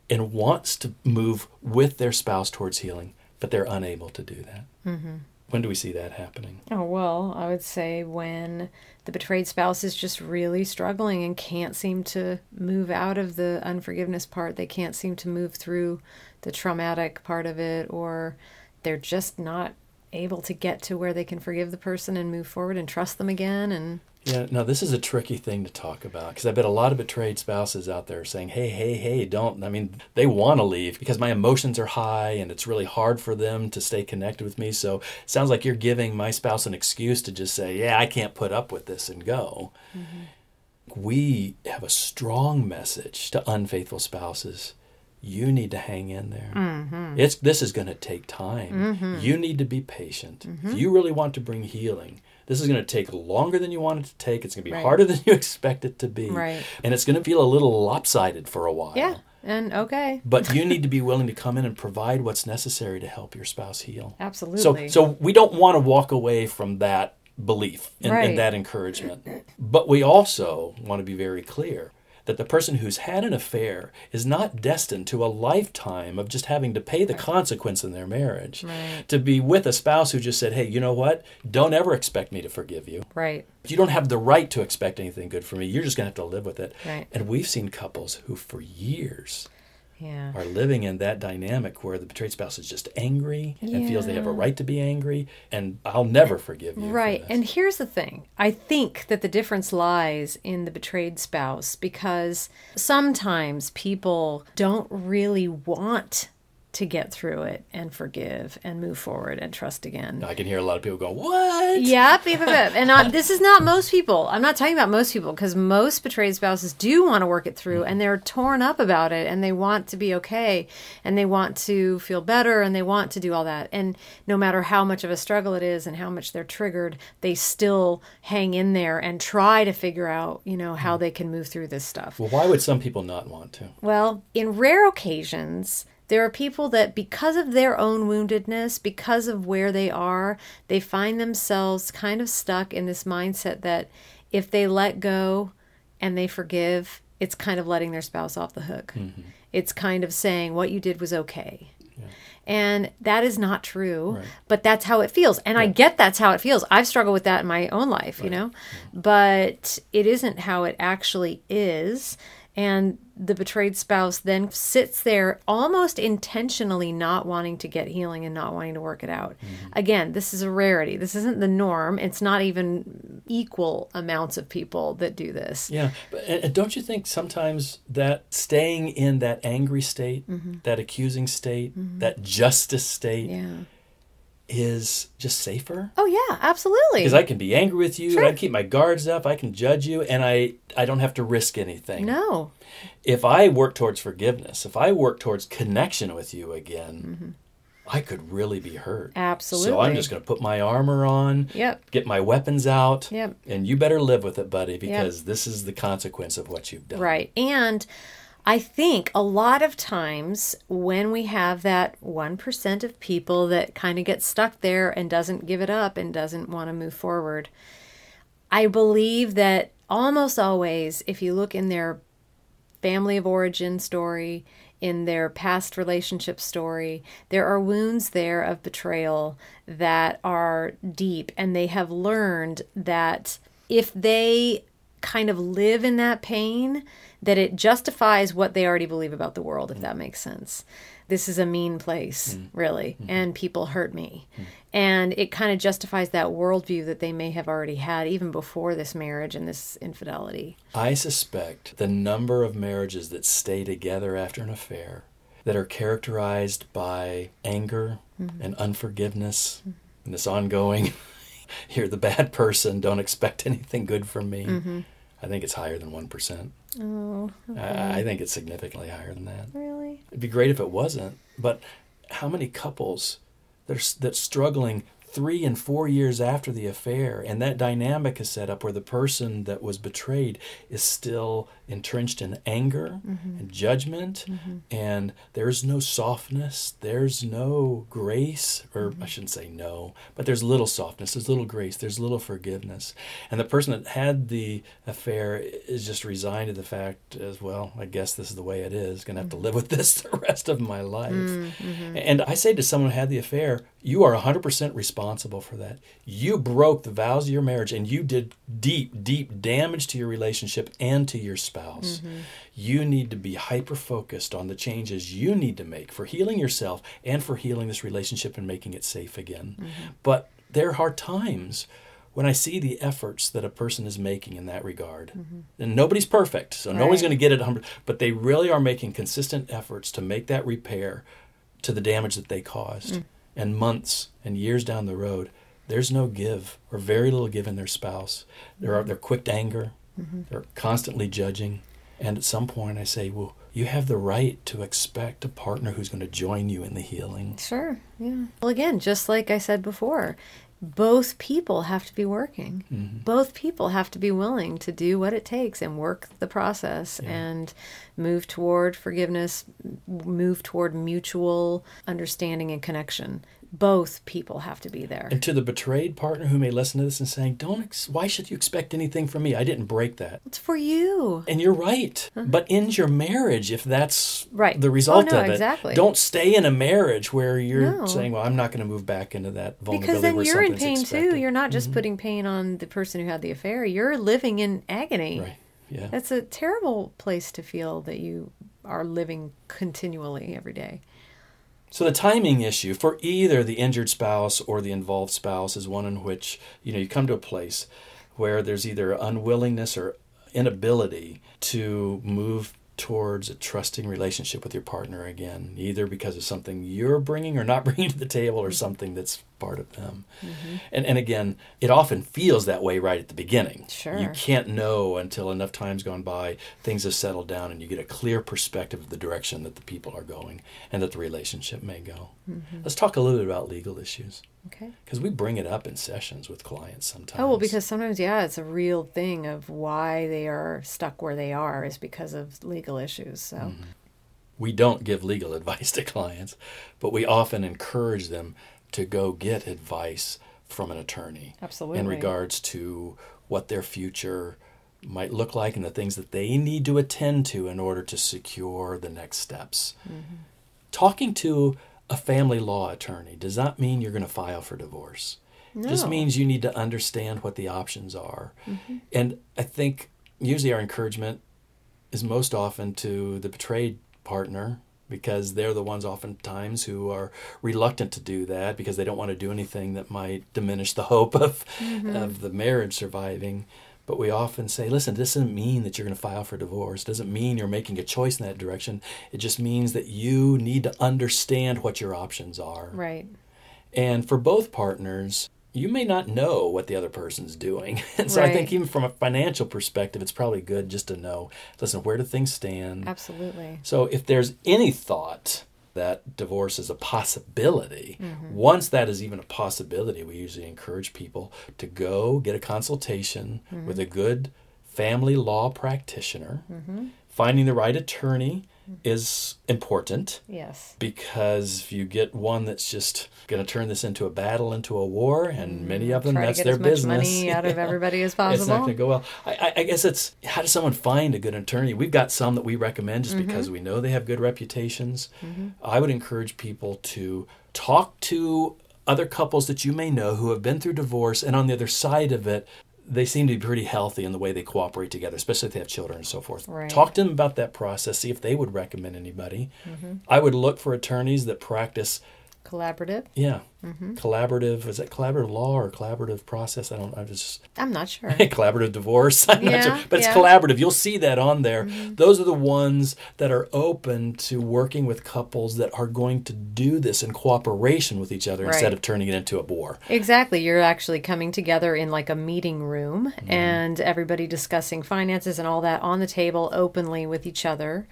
[0.09, 4.65] and wants to move with their spouse towards healing, but they're unable to do that.
[4.85, 5.15] Mm-hmm.
[5.49, 6.61] When do we see that happening?
[6.69, 8.69] Oh, well, I would say when
[9.05, 13.59] the betrayed spouse is just really struggling and can't seem to move out of the
[13.63, 14.55] unforgiveness part.
[14.55, 16.01] They can't seem to move through
[16.41, 18.37] the traumatic part of it, or
[18.83, 19.73] they're just not
[20.13, 23.17] able to get to where they can forgive the person and move forward and trust
[23.17, 23.71] them again.
[23.71, 26.69] And Yeah, no, this is a tricky thing to talk about because I bet a
[26.69, 29.63] lot of betrayed spouses out there are saying, hey, hey, hey, don't.
[29.63, 33.19] I mean, they want to leave because my emotions are high and it's really hard
[33.19, 34.71] for them to stay connected with me.
[34.71, 38.05] So it sounds like you're giving my spouse an excuse to just say, yeah, I
[38.05, 39.71] can't put up with this and go.
[39.97, 41.01] Mm-hmm.
[41.01, 44.73] We have a strong message to unfaithful spouses.
[45.21, 46.51] You need to hang in there.
[46.55, 47.19] Mm-hmm.
[47.19, 48.95] It's this is going to take time.
[48.95, 49.19] Mm-hmm.
[49.19, 50.47] You need to be patient.
[50.63, 53.79] If you really want to bring healing, this is going to take longer than you
[53.79, 54.43] want it to take.
[54.43, 54.83] It's going to be Right.
[54.83, 56.29] harder than you expect it to be.
[56.29, 56.61] Right.
[56.83, 58.93] And it's going to feel a little lopsided for a while.
[58.97, 60.21] yeah, and okay.
[60.25, 63.35] But you need to be willing to come in and provide what's necessary to help
[63.35, 64.15] your spouse heal.
[64.17, 64.89] So, Absolutely.
[64.89, 68.29] so we don't want to walk away from that belief and, Right.
[68.29, 69.25] and that encouragement.
[69.57, 71.93] But we also want to be very clear
[72.29, 76.45] that the person who's had an affair is not destined to a lifetime of just
[76.45, 78.63] having to pay the consequence in their marriage.
[78.63, 79.03] Right.
[79.07, 81.25] To be with a spouse who just said, hey, you know what?
[81.49, 83.01] Don't ever expect me to forgive you.
[83.15, 83.47] right.
[83.67, 85.65] You don't have the right to expect anything good from me.
[85.65, 86.75] You're just going to have to live with it.
[86.85, 87.07] Right.
[87.11, 89.49] And we've seen couples who, for years,
[89.99, 90.31] Yeah.
[90.33, 94.15] are living in that dynamic where the betrayed spouse is just angry and feels they
[94.15, 96.89] have a right to be angry, and I'll never forgive you.
[96.89, 97.21] Right.
[97.21, 97.29] this.
[97.29, 102.49] And here's the thing I think that the difference lies in the betrayed spouse because
[102.75, 106.29] sometimes people don't really want
[106.79, 110.23] to get through it and forgive and move forward and trust again.
[110.25, 112.71] I can hear a lot of people go, "What?" Yep, yep, yep.
[112.73, 114.29] And uh, this is not most people.
[114.29, 117.57] I'm not talking about most people because most betrayed spouses do want to work it
[117.57, 120.67] through and they're torn up about it and they want to be okay
[121.03, 123.67] and they want to feel better and they want to do all that.
[123.73, 126.97] And no matter how much of a struggle it is and how much they're triggered,
[127.19, 131.29] they still hang in there and try to figure out, you know, how they can
[131.29, 132.19] move through this stuff.
[132.19, 133.71] Well, why would some people not want to?
[133.81, 139.45] Well, in rare occasions, there are people that, because of their own woundedness, because of
[139.47, 143.89] where they are, they find themselves kind of stuck in this mindset that
[144.31, 145.51] if they let go
[146.01, 148.93] and they forgive, it's kind of letting their spouse off the hook.
[148.95, 149.21] Mm-hmm.
[149.53, 151.69] It's kind of saying what you did was okay.
[152.47, 154.25] And that is not true, Right.
[154.47, 155.37] but that's how it feels.
[155.39, 156.65] And I get that's how it feels.
[156.71, 158.49] I've struggled with that in my own life, you know,
[158.91, 162.17] but it isn't how it actually is.
[162.59, 168.35] And the betrayed spouse then sits there almost intentionally not wanting to get healing and
[168.35, 169.37] not wanting to work it out.
[169.37, 169.79] Mm-hmm.
[169.79, 170.97] Again, this is a rarity.
[170.97, 171.97] This isn't the norm.
[171.97, 175.71] It's not even equal amounts of people that do this.
[175.71, 180.55] Yeah, but don't you think sometimes that staying in that angry state, mm-hmm.
[180.63, 181.99] that accusing state, mm-hmm.
[181.99, 183.59] that justice state Yeah.
[184.49, 185.91] Is just safer?
[185.95, 186.99] Oh, yeah, absolutely.
[187.01, 188.25] Because I can be angry with you, Sure.
[188.25, 191.23] I keep my guards up, I can judge you, and I I don't have to
[191.23, 192.05] risk anything.
[192.05, 192.51] no.
[193.03, 197.29] if I work towards forgiveness, if I work towards connection with you again, mm-hmm.
[197.91, 199.13] I could really be hurt.
[199.15, 199.71] Absolutely.
[199.71, 201.89] So I'm just going to put my armor on, Yep.
[201.89, 203.35] get my weapons out, Yep.
[203.47, 206.87] and you better live with it, buddy, because this is the consequence of what you've
[206.87, 206.99] done.
[206.99, 207.31] Right.
[207.35, 207.85] And
[208.45, 213.99] I think a lot of times when we have that 1% of people that kind
[213.99, 217.49] of get stuck there and doesn't give it up and doesn't want to move forward,
[218.51, 221.99] I believe that almost always, if you look in their
[222.81, 224.45] family of origin story,
[224.81, 227.03] in their past relationship story.
[227.29, 233.91] There are wounds there of betrayal that are deep, and they have learned that if
[233.93, 234.63] they
[235.01, 236.83] kind of live in that pain,
[237.21, 239.83] that it justifies what they already believe about the world, if mm-hmm.
[239.83, 240.63] that makes sense.
[241.09, 242.57] This is a mean place, mm-hmm.
[242.57, 243.09] really, mm-hmm.
[243.09, 244.27] and people hurt me.
[244.71, 248.75] And it kind of justifies that worldview that they may have already had even before
[248.75, 250.55] this marriage and this infidelity.
[250.75, 255.03] I suspect the number of marriages that stay together after an affair
[255.45, 257.97] that are characterized by anger
[258.39, 259.63] and unforgiveness
[260.05, 260.93] and this ongoing,
[261.69, 264.85] you're the bad person, don't expect anything good from me.
[265.23, 266.49] I think it's higher than 1%.
[266.79, 269.47] Oh, I, I think it's significantly higher than that.
[269.53, 270.01] really?
[270.09, 271.61] It'd be great if it wasn't, but
[272.11, 273.17] how many couples
[273.67, 278.29] that are that's struggling three and four years after the affair, and that dynamic is
[278.29, 283.37] set up where the person that was betrayed is still entrenched in anger mm-hmm.
[283.37, 284.57] and judgment, mm-hmm.
[284.71, 289.05] and there's no softness, there's no grace, or I mm-hmm.
[289.05, 292.93] shouldn't say no, but there's little softness, there's little grace, there's little forgiveness,
[293.31, 297.73] and the person that had the affair is just resigned to the fact as well.
[297.77, 299.03] I guess this is the way it is.
[299.03, 301.13] Going to have to live with this the rest of my life.
[301.95, 305.79] And I say to someone who had the affair, you are 100% responsible for that.
[306.05, 310.07] You broke the vows of your marriage and you did deep, deep damage to your
[310.07, 312.01] relationship and to your spouse.
[312.03, 312.17] Mm-hmm.
[312.53, 316.39] You need to be hyper focused on the changes you need to make for healing
[316.39, 319.55] yourself and for healing this relationship and making it safe again.
[319.59, 319.93] Mm-hmm.
[320.03, 321.67] But there are times
[322.13, 325.41] when I see the efforts that a person is making in that regard, mm-hmm.
[325.59, 327.09] and nobody's perfect, so nobody's Right.
[327.09, 330.45] going to get it 100, but they really are making consistent efforts to make that
[330.45, 331.03] repair
[331.61, 332.95] to the damage that they caused.
[332.95, 333.03] Mm.
[333.35, 335.29] And months and years down the road,
[335.67, 338.25] there's no give or very little give in their spouse.
[338.59, 338.87] They're, Mm-hmm.
[338.87, 339.71] they're quick to anger,
[340.29, 341.61] they're constantly judging.
[341.99, 345.71] And at some point, I say, well, you have the right to expect a partner
[345.71, 347.35] who's going to join you in the healing.
[347.37, 347.79] Sure.
[347.99, 348.25] Yeah.
[348.41, 350.15] Well, again, just like I said before,
[350.61, 352.65] both people have to be working.
[352.71, 352.97] Mm-hmm.
[352.99, 356.99] Both people have to be willing to do what it takes and work the process
[356.99, 357.53] and
[357.95, 359.45] move toward forgiveness,
[359.87, 363.23] move toward mutual understanding and connection.
[363.51, 365.07] Both people have to be there.
[365.11, 367.63] And to the betrayed partner who may listen to this and saying, "Don't.
[367.63, 369.33] Ex- why should you expect anything from me?
[369.33, 371.23] I didn't break that." It's for you.
[371.27, 372.09] And you're right.
[372.15, 374.59] But end your marriage if that's Right.
[374.61, 375.31] the result Oh, no, of it.
[375.31, 375.73] exactly.
[375.73, 377.85] Don't stay in a marriage where you're No.
[377.87, 380.53] saying, "Well, I'm not going to move back into that vulnerability." Because then you're in
[380.55, 380.81] pain too.
[380.81, 381.17] expected." Mm-hmm.
[381.21, 383.65] You're not just putting pain on the person who had the affair.
[383.65, 385.21] You're living in agony.
[385.21, 385.37] right.
[385.71, 385.87] Yeah.
[385.91, 388.31] That's a terrible place to feel that you
[388.65, 390.81] are living continually every day.
[391.71, 395.85] So the timing issue for either the injured spouse or the involved spouse is one
[395.85, 397.67] in which you know you come to a place
[398.15, 399.95] where there's either unwillingness or
[400.33, 406.63] inability to move towards a trusting relationship with your partner again, either because of something
[406.63, 410.05] you're bringing or not bringing to the table or something that's part of them.
[410.21, 410.55] Mm-hmm.
[410.71, 413.65] And and again, it often feels that way right at the beginning.
[413.67, 413.99] Sure.
[413.99, 417.79] You can't know until enough time's gone by, things have settled down, and you get
[417.79, 421.61] a clear perspective of the direction that the people are going and that the relationship
[421.61, 422.11] may go.
[422.29, 422.61] Mm-hmm.
[422.63, 424.71] Let's talk a little bit about legal issues Okay.
[424.85, 427.19] because we bring it up in sessions with clients sometimes.
[427.21, 431.15] Oh, well, because sometimes, yeah, it's a real thing of why they are stuck where
[431.15, 433.21] they are is because of legal issues.
[433.21, 433.63] So, Mm-hmm.
[434.37, 436.35] we don't give legal advice to clients,
[436.79, 438.35] but we often encourage them
[438.71, 441.79] to go get advice from an attorney Absolutely.
[441.79, 442.97] in regards to
[443.27, 444.37] what their future
[444.81, 447.97] might look like and the things that they need to attend to in order to
[447.97, 449.73] secure the next steps.
[450.71, 451.57] Talking to
[451.89, 455.17] a family law attorney does not mean you're going to file for divorce.
[455.55, 458.33] It just means you need to understand what the options are.
[458.47, 458.77] Mm-hmm.
[458.93, 461.21] And I think usually our encouragement
[461.91, 467.91] is most often to the betrayed partner because they're the ones oftentimes who are reluctant
[467.93, 471.15] to do that because they don't want to do anything that might diminish the hope
[471.15, 471.95] of mm-hmm.
[471.95, 473.45] of the marriage surviving.
[473.89, 476.83] But we often say, listen, this doesn't mean that you're going to file for divorce.
[476.83, 478.83] It doesn't mean you're making a choice in that direction.
[479.11, 482.69] It just means that you need to understand what your options are.
[482.71, 483.07] right.
[483.73, 487.81] And for both partners, you may not know what the other person's doing.
[487.97, 491.31] And so I think even from a financial perspective, it's probably good just to know,
[491.59, 492.87] listen, where do things stand?
[492.87, 493.59] Absolutely.
[493.63, 498.33] So if there's any thought that divorce is a possibility, Mm-hmm.
[498.33, 503.41] once that is even a possibility, we usually encourage people to go get a consultation
[503.53, 503.67] Mm-hmm.
[503.67, 504.31] with a good
[504.65, 506.43] family law practitioner,
[507.09, 508.47] finding the right attorney
[508.83, 510.75] is important Yes.
[510.79, 514.77] because if you get one that's just going to turn this into a battle, into
[514.77, 517.07] a war, and many of them, Mm, Try that's get their as much business.
[517.07, 518.41] money out of everybody as possible.
[518.41, 519.03] It's not going to go well.
[519.25, 521.73] I, I, guess it's how does someone find a good attorney?
[521.73, 523.27] We've got some that we recommend just Mm-hmm.
[523.27, 525.09] because we know they have good reputations.
[525.63, 528.55] I would encourage people to talk to
[528.87, 531.67] other couples that you may know who have been through divorce, and on the other
[531.67, 532.47] side of it,
[532.89, 535.59] they seem to be pretty healthy in the way they cooperate together, especially if they
[535.59, 536.47] have children and so forth.
[536.47, 536.69] Right.
[536.69, 539.49] Talk to them about that process, see if they would recommend anybody.
[539.63, 539.93] Mm-hmm.
[540.07, 542.01] I would look for attorneys that practice
[542.45, 543.05] Collaborative.
[543.15, 543.41] yeah.
[543.63, 543.95] Mm-hmm.
[543.95, 546.71] Collaborative is that collaborative law or collaborative process?
[546.71, 548.09] I don't I just I'm not sure.
[548.11, 549.27] collaborative divorce.
[549.29, 549.85] I'm not Yeah, sure.
[549.89, 550.13] But it's yeah.
[550.15, 550.45] Mm-hmm.
[550.45, 550.57] collaborative.
[550.59, 551.65] You'll see that on there.
[551.65, 556.33] Those are the ones that are open to working with couples that are going to
[556.33, 559.77] do this in cooperation with each other instead of turning it into a bore.
[559.89, 560.41] Exactly.
[560.41, 563.31] You're actually coming together in like a meeting room Mm-hmm.
[563.31, 567.87] and everybody discussing finances and all that on the table openly with each other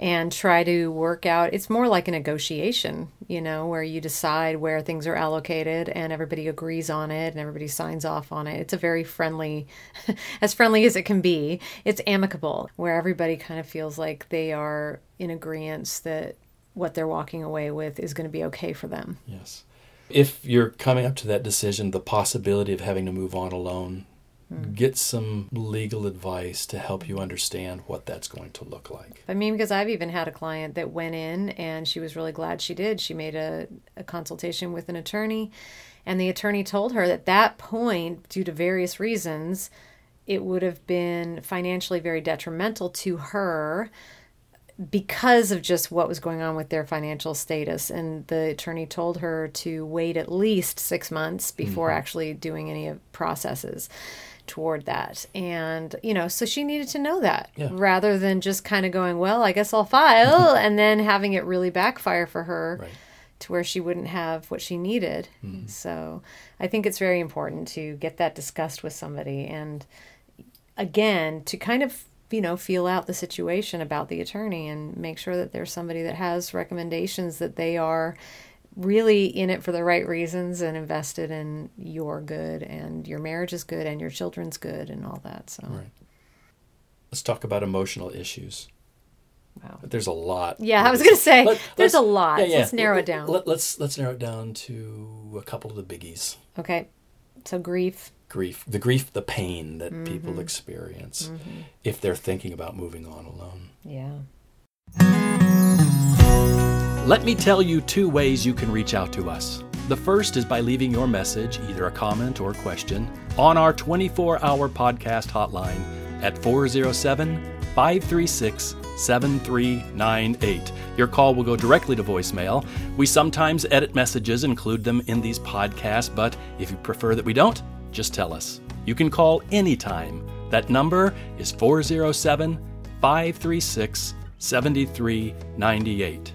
[0.00, 1.52] and try to work out.
[1.52, 6.10] It's more like a negotiation, you know, where you decide where things are allocated and
[6.10, 8.58] everybody agrees on it and everybody signs off on it.
[8.58, 9.68] It's a very friendly,
[10.40, 11.60] as friendly as it can be.
[11.84, 16.36] It's amicable, where everybody kind of feels like they are in agreement that
[16.72, 19.18] what they're walking away with is going to be okay for them.
[19.26, 19.64] Yes.
[20.08, 24.06] If you're coming up to that decision, the possibility of having to move on alone,
[24.52, 24.72] Hmm.
[24.72, 29.22] get some legal advice to help you understand what that's going to look like.
[29.28, 32.32] I mean, because I've even had a client that went in and she was really
[32.32, 33.00] glad she did.
[33.00, 35.52] She made a, a consultation with an attorney,
[36.04, 39.70] and the attorney told her that at that point, due to various reasons,
[40.26, 43.88] it would have been financially very detrimental to her
[44.88, 47.90] because of just what was going on with their financial status.
[47.90, 51.98] And the attorney told her to wait at least six months before mm-hmm.
[51.98, 53.88] actually doing any of processes
[54.46, 55.26] toward that.
[55.34, 57.68] And, you know, so she needed to know that Yeah.
[57.72, 60.64] rather than just kind of going, well, I guess I'll file mm-hmm.
[60.64, 62.90] and then having it really backfire for her Right.
[63.40, 65.28] to where she wouldn't have what she needed.
[65.44, 65.66] Mm-hmm.
[65.66, 66.22] So
[66.58, 69.84] I think it's very important to get that discussed with somebody and
[70.76, 75.18] again to kind of you know feel out the situation about the attorney and make
[75.18, 78.16] sure that there's somebody that has recommendations that they are
[78.76, 83.52] really in it for the right reasons and invested in your good and your marriage
[83.52, 85.90] is good and your children's good and all that so Right.
[87.10, 88.68] Let's talk about emotional issues.
[89.60, 90.60] wow There's a lot.
[90.60, 92.38] Yeah, I was gonna say, Let- there's let's- a lot.
[92.48, 93.26] Let's narrow it down.
[93.26, 96.36] Let, us let's narrow it down to a couple of the biggies.
[96.58, 96.88] okay
[97.44, 100.04] so grief Grief, the grief, the pain that Mm-hmm.
[100.04, 101.30] people experience
[101.84, 103.70] if they're thinking about moving on alone.
[103.84, 104.12] yeah
[107.06, 109.64] Let me tell you two ways you can reach out to us.
[109.88, 114.44] The first is by leaving your message, either a comment or question, on our 24
[114.44, 115.80] hour podcast hotline
[116.22, 117.42] at 407
[117.74, 120.72] 536 7398.
[120.96, 122.64] Your call will go directly to voicemail.
[122.96, 127.32] We sometimes edit messages, include them in these podcasts, but if you prefer that we
[127.32, 127.60] don't,
[127.92, 128.60] just tell us.
[128.86, 130.26] You can call anytime.
[130.50, 132.58] That number is 407
[133.00, 136.32] 536 7398.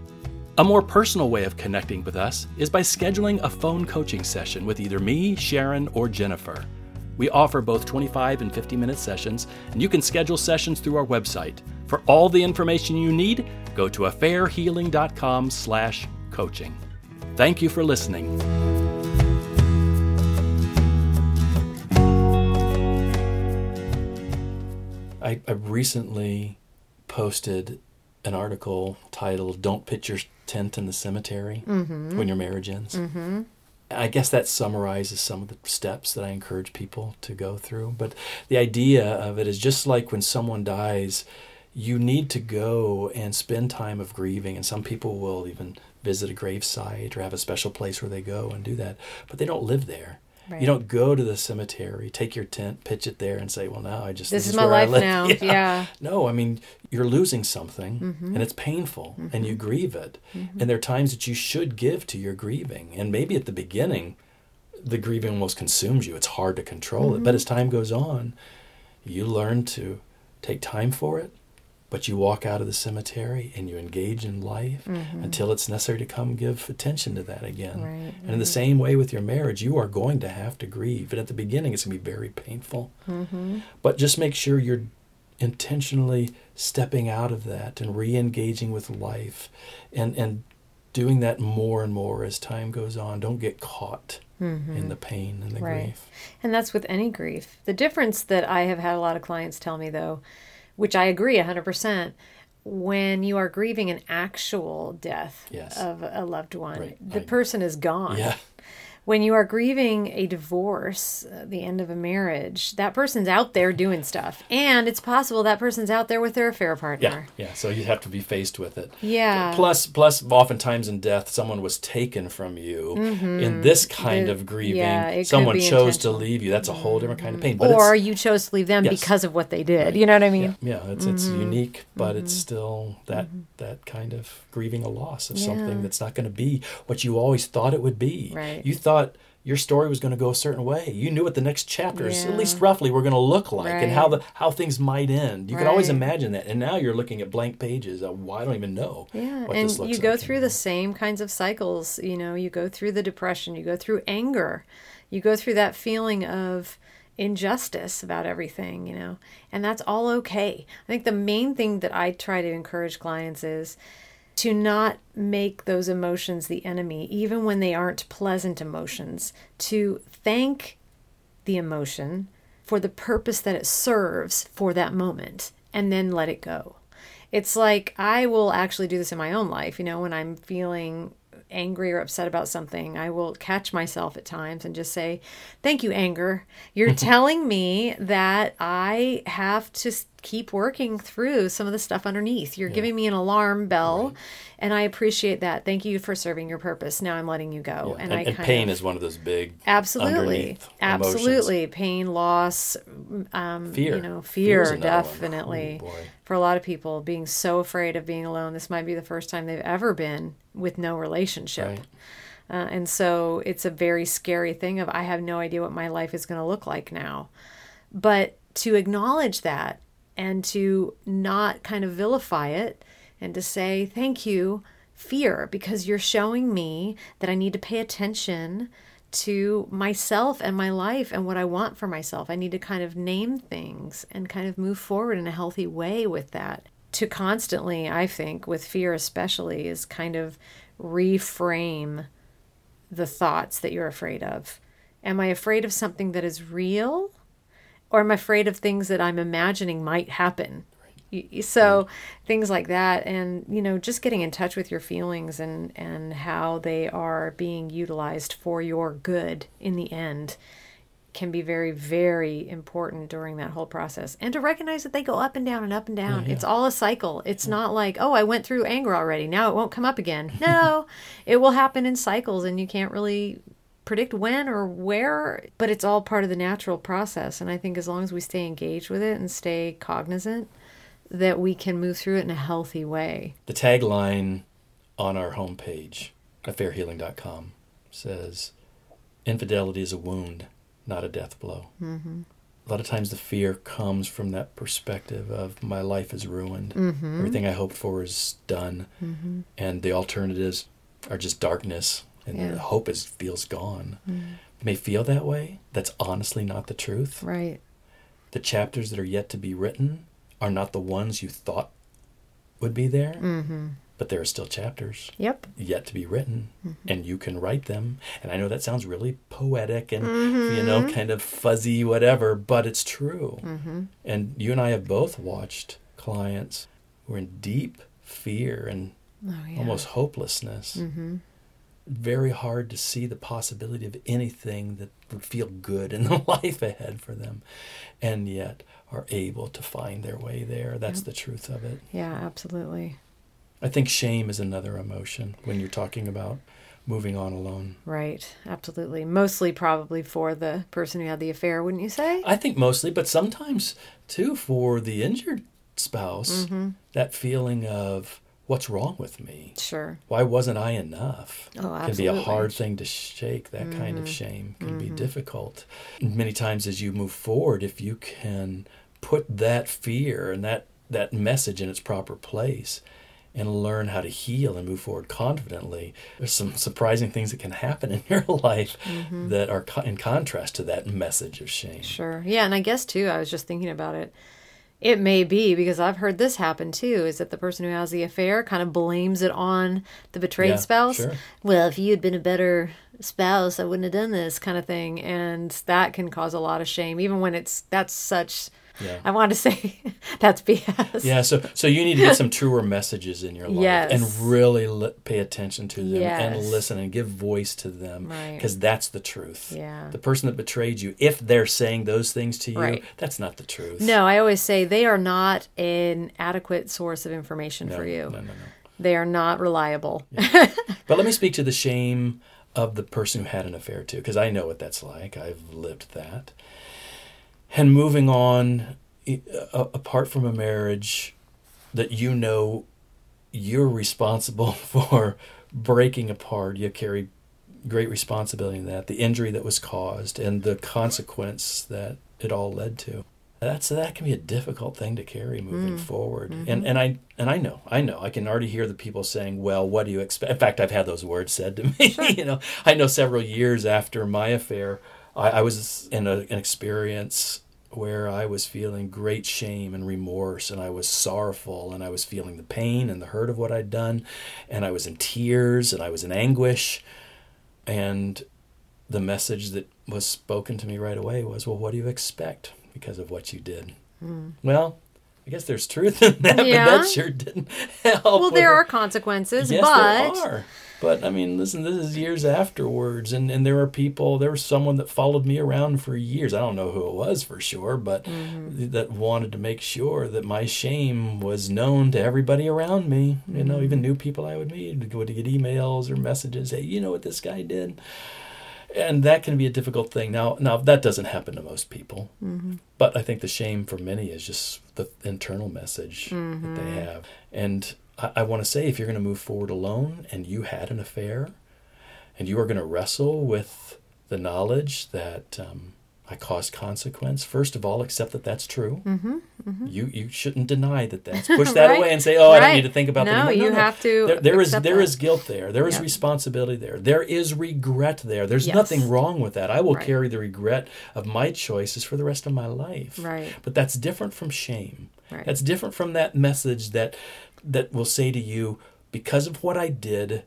[0.58, 4.66] A more personal way of connecting with us is by scheduling a phone coaching session
[4.66, 6.66] with either me, Sharon, or Jennifer.
[7.18, 11.06] We offer both 25 and 50 minute sessions, and you can schedule sessions through our
[11.06, 11.60] website.
[11.88, 16.78] For all the information you need, go to affairhealing.com slash coaching.
[17.36, 18.85] Thank you for listening.
[25.26, 26.60] I, I recently
[27.08, 27.80] posted
[28.24, 31.64] an article titled "Don't Pitch Your Tent in the Cemetery
[32.16, 33.42] When Your Marriage Ends." Mm-hmm.
[33.92, 37.96] I guess that summarizes some of the steps that I encourage people to go through.
[37.98, 38.16] But
[38.48, 41.26] the idea of it is just like when someone dies,
[41.74, 44.56] you need to go and spend time of grieving.
[44.56, 48.22] And some people will even visit a gravesite or have a special place where they
[48.22, 50.20] go and do that, but they don't live there.
[50.50, 50.62] Right.
[50.62, 53.82] You don't go to the cemetery, take your tent, pitch it there, and say, "Well,
[53.82, 55.28] now I just This is my where life live." now.
[55.42, 55.88] Yeah.
[56.00, 56.60] No, I mean,
[56.92, 58.34] you're losing something Mm-hmm.
[58.34, 60.18] and it's painful and you grieve it.
[60.34, 62.94] And there are times that you should give to your grieving.
[62.96, 64.16] And maybe at the beginning,
[64.84, 66.16] the grieving almost consumes you.
[66.16, 67.16] It's hard to control it.
[67.16, 67.24] Mm-hmm.
[67.24, 68.34] But as time goes on,
[69.04, 70.00] you learn to
[70.42, 71.32] take time for it.
[71.90, 76.00] But you walk out of the cemetery and you engage in life until it's necessary
[76.00, 77.78] to come give attention to that again.
[77.78, 78.06] Mm-hmm.
[78.06, 80.66] Right, And in the same way with your marriage, you are going to have to
[80.66, 81.14] grieve.
[81.14, 82.92] And at the beginning, it's going to be very painful.
[83.08, 83.60] Mm-hmm.
[83.82, 84.82] But just make sure you're
[85.40, 89.50] intentionally stepping out of that and re-engaging with life
[89.92, 90.44] and and
[90.94, 95.42] doing that more and more as time goes on don't get caught in the pain
[95.44, 95.64] and the Mm-hmm.
[95.66, 95.84] Right.
[95.84, 96.10] grief
[96.42, 97.58] And that's with any grief.
[97.66, 100.22] The difference that I have had a lot of clients tell me, though,
[100.76, 102.14] which I agree 100%,
[102.64, 105.78] when you are grieving an actual death Yes.
[105.78, 106.98] of a loved one, Right.
[107.10, 108.18] the I- person is gone.
[108.18, 108.36] Yeah.
[109.06, 113.54] When you are grieving a divorce, uh, the end of a marriage, that person's out
[113.54, 114.42] there doing stuff.
[114.50, 117.28] And it's possible that person's out there with their affair partner.
[117.38, 117.46] Yeah.
[117.46, 117.54] yeah.
[117.54, 118.92] So you have to be faced with it.
[119.02, 119.54] Yeah.
[119.56, 122.96] Plus, plus, oftentimes in death, someone was taken from you.
[122.96, 124.26] In this kind Mm-hmm.
[124.26, 126.08] The- of grieving, yeah, someone chose to.
[126.08, 126.18] Mm-hmm.
[126.18, 126.50] leave you.
[126.52, 127.58] That's a whole different kind of pain.
[127.58, 129.00] But or you chose to leave them Yes.
[129.00, 129.96] because of what they did.
[129.96, 130.56] You know what I mean?
[130.62, 131.42] yeah, it's it's Mm-hmm.
[131.42, 136.16] unique, but it's still that that kind of grieving a loss of something that's not
[136.16, 138.32] going to be what you always thought it would be.
[138.34, 138.66] Right.
[138.66, 140.90] You thought your story was going to go a certain way.
[140.90, 142.32] You knew what the next chapters, Yeah.
[142.32, 145.52] at least roughly, were going to look like, and how the how things might end.
[145.52, 148.02] You could always imagine that, and now you're looking at blank pages.
[148.02, 149.10] Of, well, I don't even know.
[149.12, 150.48] Yeah, what and this looks you go like through anymore.
[150.48, 152.00] the same kinds of cycles.
[152.00, 154.64] You know, you go through the depression, you go through anger,
[155.10, 156.78] you go through that feeling of
[157.18, 159.18] injustice about everything, you know,
[159.52, 160.66] and that's all okay.
[160.86, 163.78] I think the main thing that I try to encourage clients is
[164.38, 170.78] to not make those emotions the enemy, even when they aren't pleasant emotions, to thank
[171.46, 172.28] the emotion
[172.64, 176.76] for the purpose that it serves for that moment and then let it go.
[177.32, 180.36] It's like I will actually do this in my own life, you know, when I'm
[180.36, 181.14] feeling
[181.52, 185.22] angry or upset about something, I will catch myself at times and just say,
[185.62, 186.46] Thank you, anger.
[186.74, 189.92] You're telling me that I have to
[190.26, 192.58] keep working through some of the stuff underneath.
[192.58, 194.16] You're giving me an alarm bell,
[194.58, 195.66] and I appreciate that.
[195.66, 197.00] Thank you for serving your purpose.
[197.00, 197.96] Now I'm letting you go.
[198.00, 200.18] And, I and kind pain of- is one of those big Absolutely.
[200.18, 201.16] underneath emotions.
[201.16, 201.68] Absolutely.
[201.68, 202.76] Pain, loss,
[203.34, 203.98] um, Fear.
[203.98, 205.80] you know, Fear fear, definitely.
[205.84, 205.94] Oh.
[206.24, 209.04] For a lot of people, being so afraid of being alone, this might be the
[209.04, 211.68] first time they've ever been with no relationship.
[211.68, 211.82] Right.
[212.50, 215.88] Uh, and so it's a very scary thing of I have no idea what my
[215.88, 217.30] life is going to look like now.
[217.92, 219.82] But to acknowledge that
[220.18, 222.84] and to not kind of vilify it
[223.20, 227.80] and to say, thank you, fear, because you're showing me that I need to pay
[227.80, 228.70] attention
[229.12, 232.30] to myself and my life and what I want for myself.
[232.30, 235.68] I need to kind of name things and kind of move forward in a healthy
[235.68, 236.68] way with that.
[236.94, 240.38] To constantly, I think, with fear especially, is kind of
[240.82, 242.06] reframe
[242.90, 244.62] the thoughts that you're afraid of.
[245.04, 247.12] Am I afraid of something that is real?
[247.90, 250.66] Or I'm afraid of things that I'm imagining might happen?
[251.42, 251.88] So
[252.26, 256.14] things like that, and you know, just getting in touch with your feelings and and
[256.14, 260.38] how they are being utilized for your good in the end
[261.14, 264.18] can be very very important during that whole process.
[264.20, 266.26] And to recognize that they go up and down and up and down.
[266.26, 267.22] It's all a cycle.
[267.26, 269.28] It's not like oh i went through anger already.
[269.28, 270.34] Now it won't come up again.
[270.42, 270.86] No
[271.26, 273.42] it will happen in cycles and you can't really
[273.86, 277.78] predict when or where but it's all part of the natural process and i think
[277.78, 280.50] as long as we stay engaged with it and stay cognizant
[281.12, 284.42] that we can move through it in a healthy way The tagline
[284.98, 286.10] on our homepage,
[286.46, 287.52] affairhealing.com,
[287.92, 288.52] says,
[289.26, 290.46] Infidelity is a wound,
[290.88, 291.68] not a death blow.
[291.82, 292.22] Mm-hmm.
[292.66, 296.74] A lot of times the fear comes from that perspective of my life is ruined.
[296.76, 298.88] Everything I hoped for is done.
[299.58, 300.66] And the alternatives
[301.10, 302.06] are just darkness.
[302.26, 302.52] And Yeah.
[302.52, 303.98] the hope is feels gone.
[304.08, 305.60] It may feel that way.
[305.74, 307.22] That's honestly not the truth.
[307.24, 307.60] right
[308.32, 310.06] The chapters that are yet to be written
[310.42, 311.70] are not the ones you thought
[312.60, 313.68] would be there, mm-hmm.
[313.98, 316.88] but there are still chapters yep yet to be written, Mm-hmm.
[316.92, 318.00] and you can write them.
[318.24, 320.66] And I know that sounds really poetic and, you Mm-hmm.
[320.66, 323.40] know, kind of fuzzy, whatever, but it's true.
[323.44, 323.82] Mm-hmm.
[324.04, 326.68] And you and I have both watched clients
[327.06, 328.92] who are in deep fear and
[329.26, 329.36] oh, yeah.
[329.52, 329.60] Mm-hmm.
[329.60, 330.78] almost hopelessness.
[331.88, 336.62] Very hard to see the possibility of anything that would feel good in the life
[336.62, 337.42] ahead for them,
[338.02, 340.78] and yet are able to find their way there.
[340.80, 341.80] That's the truth of it.
[341.92, 342.98] yeah absolutely
[343.62, 346.40] I think shame is another emotion when you're talking about
[346.88, 347.76] moving on alone.
[347.86, 349.06] Right, absolutely.
[349.06, 352.22] Mostly probably for the person who had the affair, wouldn't you say?
[352.26, 353.76] I think mostly, but sometimes
[354.08, 355.42] too for the injured
[355.78, 356.70] spouse, Mm-hmm.
[356.94, 359.54] that feeling of what's wrong with me?
[359.58, 359.98] Sure.
[360.08, 361.50] Why wasn't I enough?
[361.60, 362.14] Oh, it Can be a.
[362.14, 362.22] Mm-hmm.
[362.24, 363.52] hard thing to shake.
[363.52, 365.66] That kind of shame can be difficult.
[366.02, 368.68] Many times as you move forward, if you can
[369.02, 372.82] put that fear and that, that message in its proper place
[373.38, 377.52] and learn how to heal and move forward confidently, there's some surprising things that can
[377.52, 379.30] happen in your life Mm-hmm.
[379.30, 381.82] that are co- in contrast to that message of shame.
[381.82, 382.24] Sure.
[382.26, 384.14] Yeah, and I guess too, I was just thinking about it.
[384.82, 387.92] It may be because I've heard this happen too is that the person who has
[387.92, 390.98] the affair kind of blames it on the betrayed Yeah, spouse.
[390.98, 391.14] sure.
[391.44, 394.66] Well, if you had been a better spouse, I wouldn't have done this kind of
[394.66, 395.02] thing.
[395.02, 398.50] And that can cause a lot of shame, even when it's that's such
[398.82, 398.98] Yeah.
[399.06, 399.80] I want to say
[400.20, 401.04] that's BS.
[401.04, 403.92] Yeah, so so you need to get some truer messages in your life Yes.
[403.92, 408.36] and really li- pay attention to them and listen and give voice to them Right.
[408.36, 409.54] because that's the truth.
[409.56, 409.90] Yeah.
[409.92, 412.84] The person that betrayed you, if they're saying those things to you, Right.
[412.98, 413.82] that's not the truth.
[413.82, 418.04] No, I always say they are not an adequate source of information No, for you.
[418.10, 418.34] No, no, no.
[418.80, 420.04] They are not reliable.
[420.88, 422.22] But let me speak to the shame
[422.56, 425.18] of the person who had an affair too, because I know what that's like.
[425.18, 426.32] I've lived that.
[427.52, 428.76] And moving on,
[429.54, 431.16] apart from a marriage
[431.74, 432.66] that you know
[433.32, 435.18] you're responsible for
[435.54, 437.10] breaking apart, you carry
[437.68, 438.88] great responsibility in that.
[438.88, 443.06] The injury that was caused and the consequence that it all led to.
[443.40, 445.80] That's that can be a difficult thing to carry moving mm.
[445.80, 446.32] forward.
[446.32, 446.50] Mm-hmm.
[446.50, 448.00] And and I and I know, I know.
[448.02, 450.72] I can already hear the people saying, "Well, what do you expect?" In fact, I've
[450.72, 451.96] had those words said to me.
[452.16, 454.80] you know, I know several years after my affair,
[455.16, 457.42] I, I was in a, an experience
[457.72, 462.06] where I was feeling great shame and remorse, and I was sorrowful, and I was
[462.06, 464.06] feeling the pain and the hurt of what I'd done,
[464.50, 466.84] and I was in tears, and I was in anguish,
[467.68, 468.24] and
[468.90, 472.54] the message that was spoken to me right away was, "Well, what do you expect
[472.74, 473.74] because of what you did?"
[474.44, 474.78] Well,
[475.26, 476.46] I guess there's truth in that, Hmm.
[476.46, 476.66] Yeah.
[476.66, 477.48] but that sure didn't
[477.84, 478.04] help.
[478.06, 478.56] Well, there it.
[478.56, 480.46] are consequences, Yes, but there are.
[480.86, 484.20] But I mean, listen, this is years afterwards, and, and there are people.
[484.20, 486.32] There was someone that followed me around for years.
[486.32, 488.70] I don't know who it was for sure, but Mm-hmm.
[488.70, 493.18] that wanted to make sure that my shame was known to everybody around me.
[493.28, 493.64] You know, Mm-hmm.
[493.64, 496.52] even new people I would meet would get emails or messages.
[496.52, 497.82] Hey, you know what this guy did?
[498.76, 500.12] And that can be a difficult thing.
[500.12, 502.54] Now, now that doesn't happen to most people, Mm-hmm.
[502.78, 506.56] but I think the shame for many is just the internal message that Mm-hmm.
[506.56, 507.06] they have.
[507.32, 510.44] And I, I want to say, if you're going to move forward alone and you
[510.44, 511.30] had an affair,
[512.18, 513.80] and you are going to wrestle with
[514.10, 515.74] the knowledge that um,
[516.10, 518.82] I caused consequence, first of all, accept that that's true.
[518.86, 521.78] Mm-hmm, You you shouldn't deny that that's push that Right.
[521.80, 523.24] away and say, oh, I don't need to think about that.
[523.26, 524.84] No, anymore." you have to There, there is accept there that.
[524.84, 525.52] is guilt there.
[525.52, 525.82] There is Yep.
[525.84, 526.78] responsibility there.
[526.80, 528.28] There is regret there.
[528.28, 528.56] There's Yes.
[528.56, 529.50] nothing wrong with that.
[529.52, 529.86] I will Right.
[529.86, 533.00] carry the regret of my choices for the rest of my life.
[533.02, 533.34] Right.
[533.42, 534.90] But that's different from shame.
[535.12, 535.26] Right.
[535.26, 536.96] That's different from that message that
[537.46, 538.60] that will say to you,
[538.92, 540.24] because of what I did,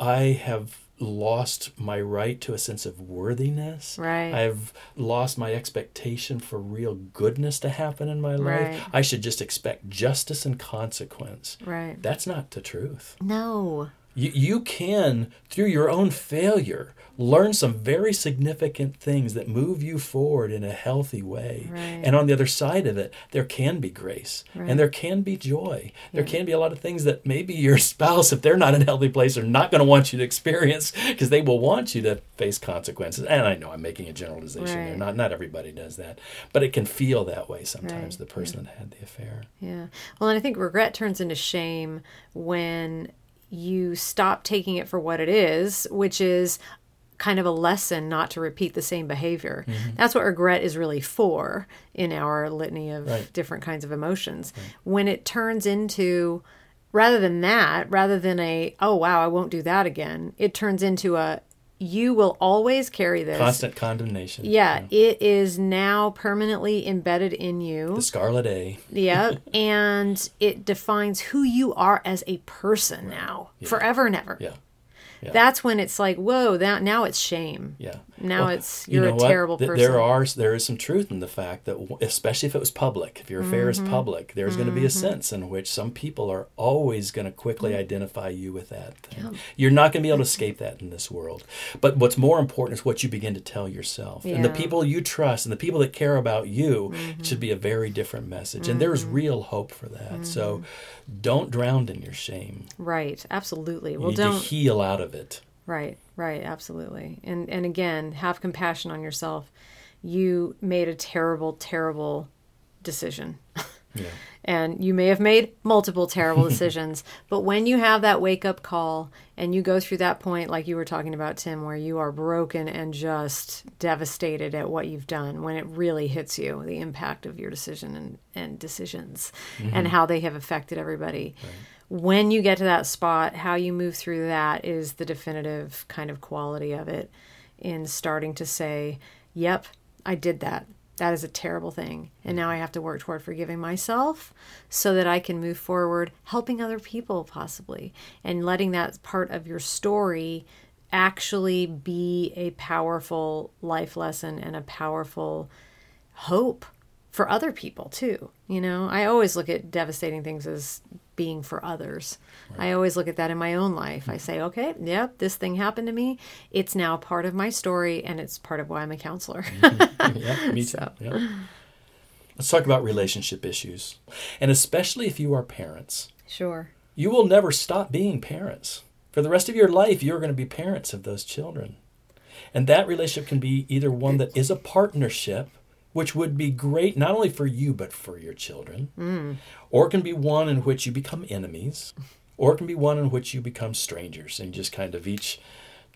[0.00, 3.98] I have lost my right to a sense of worthiness.
[3.98, 4.32] Right.
[4.34, 8.80] I've lost my expectation for real goodness to happen in my life.
[8.80, 8.80] Right.
[8.92, 11.56] I should just expect justice and consequence.
[11.64, 12.00] right.
[12.02, 13.16] That's not the truth.
[13.20, 13.90] No.
[14.18, 19.98] You, you can, through your own failure, learn some very significant things that move you
[19.98, 21.68] forward in a healthy way.
[21.68, 22.00] Right.
[22.04, 24.68] And on the other side of it, there can be grace Right.
[24.70, 25.90] and there can be joy.
[26.12, 28.82] There can be a lot of things that maybe your spouse, if they're not in
[28.82, 31.92] a healthy place, are not going to want you to experience because they will want
[31.94, 33.24] you to face consequences.
[33.24, 34.88] And I know I'm making a generalization there.
[34.90, 34.96] Right.
[34.98, 36.20] Not, not everybody does that.
[36.52, 38.28] But it can feel that way sometimes, Right.
[38.28, 39.42] the person that had the affair.
[39.60, 39.86] Yeah.
[40.20, 42.00] Well, and I think regret turns into shame
[42.32, 43.10] when
[43.50, 46.58] you stop taking it for what it is, which is
[47.16, 49.64] kind of a lesson not to repeat the same behavior.
[49.66, 49.90] Mm-hmm.
[49.96, 53.28] That's what regret is really for in our litany of Right.
[53.32, 54.52] different kinds of emotions.
[54.84, 56.42] When it turns into
[56.92, 60.82] rather than that, rather than a oh wow, I won't do that again, it turns
[60.82, 61.40] into a
[61.78, 63.38] you will always carry this.
[63.38, 64.44] Constant condemnation.
[64.44, 67.94] Yeah, it is now permanently embedded in you.
[67.94, 68.78] The scarlet A.
[68.90, 74.36] Yeah, and it defines who you are as a person now, forever and ever.
[74.40, 74.54] Yeah.
[75.20, 75.32] Yeah.
[75.32, 77.74] That's when it's like, whoa, that now it's shame.
[77.78, 77.96] Yeah.
[78.20, 79.28] Now Well, it's you you're know a what?
[79.28, 79.84] terrible Th- person.
[79.92, 83.18] There are there is some truth in the fact that especially if it was public,
[83.20, 83.84] if your affair Mm-hmm.
[83.84, 87.26] is public, there's going to be a sense in which some people are always going
[87.26, 87.80] to quickly Mm-hmm.
[87.80, 88.96] identify you with that.
[88.98, 89.38] Thing.
[89.56, 91.44] You're not going to be able to escape that in this world.
[91.80, 94.24] But what's more important is what you begin to tell yourself.
[94.24, 94.56] And the Mm-hmm.
[94.56, 96.92] people you trust and the people that care about you
[97.22, 98.68] should be a very different message.
[98.68, 100.26] And there's real hope for that.
[100.26, 100.62] So
[101.20, 102.66] don't drown in your shame.
[102.78, 103.92] right, absolutely.
[103.92, 105.40] You Well, need don't to heal out of it.
[105.66, 107.20] Right, right, absolutely.
[107.22, 109.52] And and again, have compassion on yourself.
[110.02, 112.28] You made a terrible, terrible
[112.82, 113.38] decision.
[113.94, 114.10] Yeah.
[114.44, 118.62] and you may have made multiple terrible decisions, but when you have that wake up
[118.62, 121.98] call and you go through that point like you were talking about Tim where you
[121.98, 126.78] are broken and just devastated at what you've done, when it really hits you, the
[126.78, 129.86] impact of your decision and, and decisions and mm-hmm.
[129.86, 131.34] how they have affected everybody
[131.88, 136.10] when you get to that spot, how you move through that is the definitive kind
[136.10, 137.10] of quality of it
[137.58, 138.98] in starting to say,
[139.34, 139.66] yep,
[140.04, 140.66] I did that.
[140.98, 142.10] That is a terrible thing.
[142.24, 144.34] And now I have to work toward forgiving myself
[144.68, 149.46] so that I can move forward, helping other people possibly, and letting that part of
[149.46, 150.44] your story
[150.92, 155.48] actually be a powerful life lesson and a powerful
[156.12, 156.64] hope
[157.10, 158.30] for other people too.
[158.46, 160.80] You know, I always look at devastating things as
[161.18, 162.16] being for others.
[162.56, 164.08] I always look at that in my own life.
[164.08, 164.20] I mm-hmm.
[164.20, 166.18] say, okay, yep, this thing happened to me.
[166.52, 169.42] It's now part of my story and it's part of why I'm a counselor.
[169.42, 170.16] Mm-hmm.
[170.16, 170.78] yeah, me too.
[171.00, 171.28] Yeah.
[172.36, 173.96] Let's talk about relationship issues.
[174.40, 176.70] And especially if you are parents, sure.
[176.94, 178.84] you will never stop being parents.
[179.10, 181.76] For the rest of your life, you're going to be parents of those children.
[182.54, 185.50] And that relationship can be either one that is a partnership,
[185.92, 189.36] which would be great not only for you, but for your children, mm.
[189.70, 191.94] or it can be one in which you become enemies,
[192.36, 195.40] or it can be one in which you become strangers and just kind of each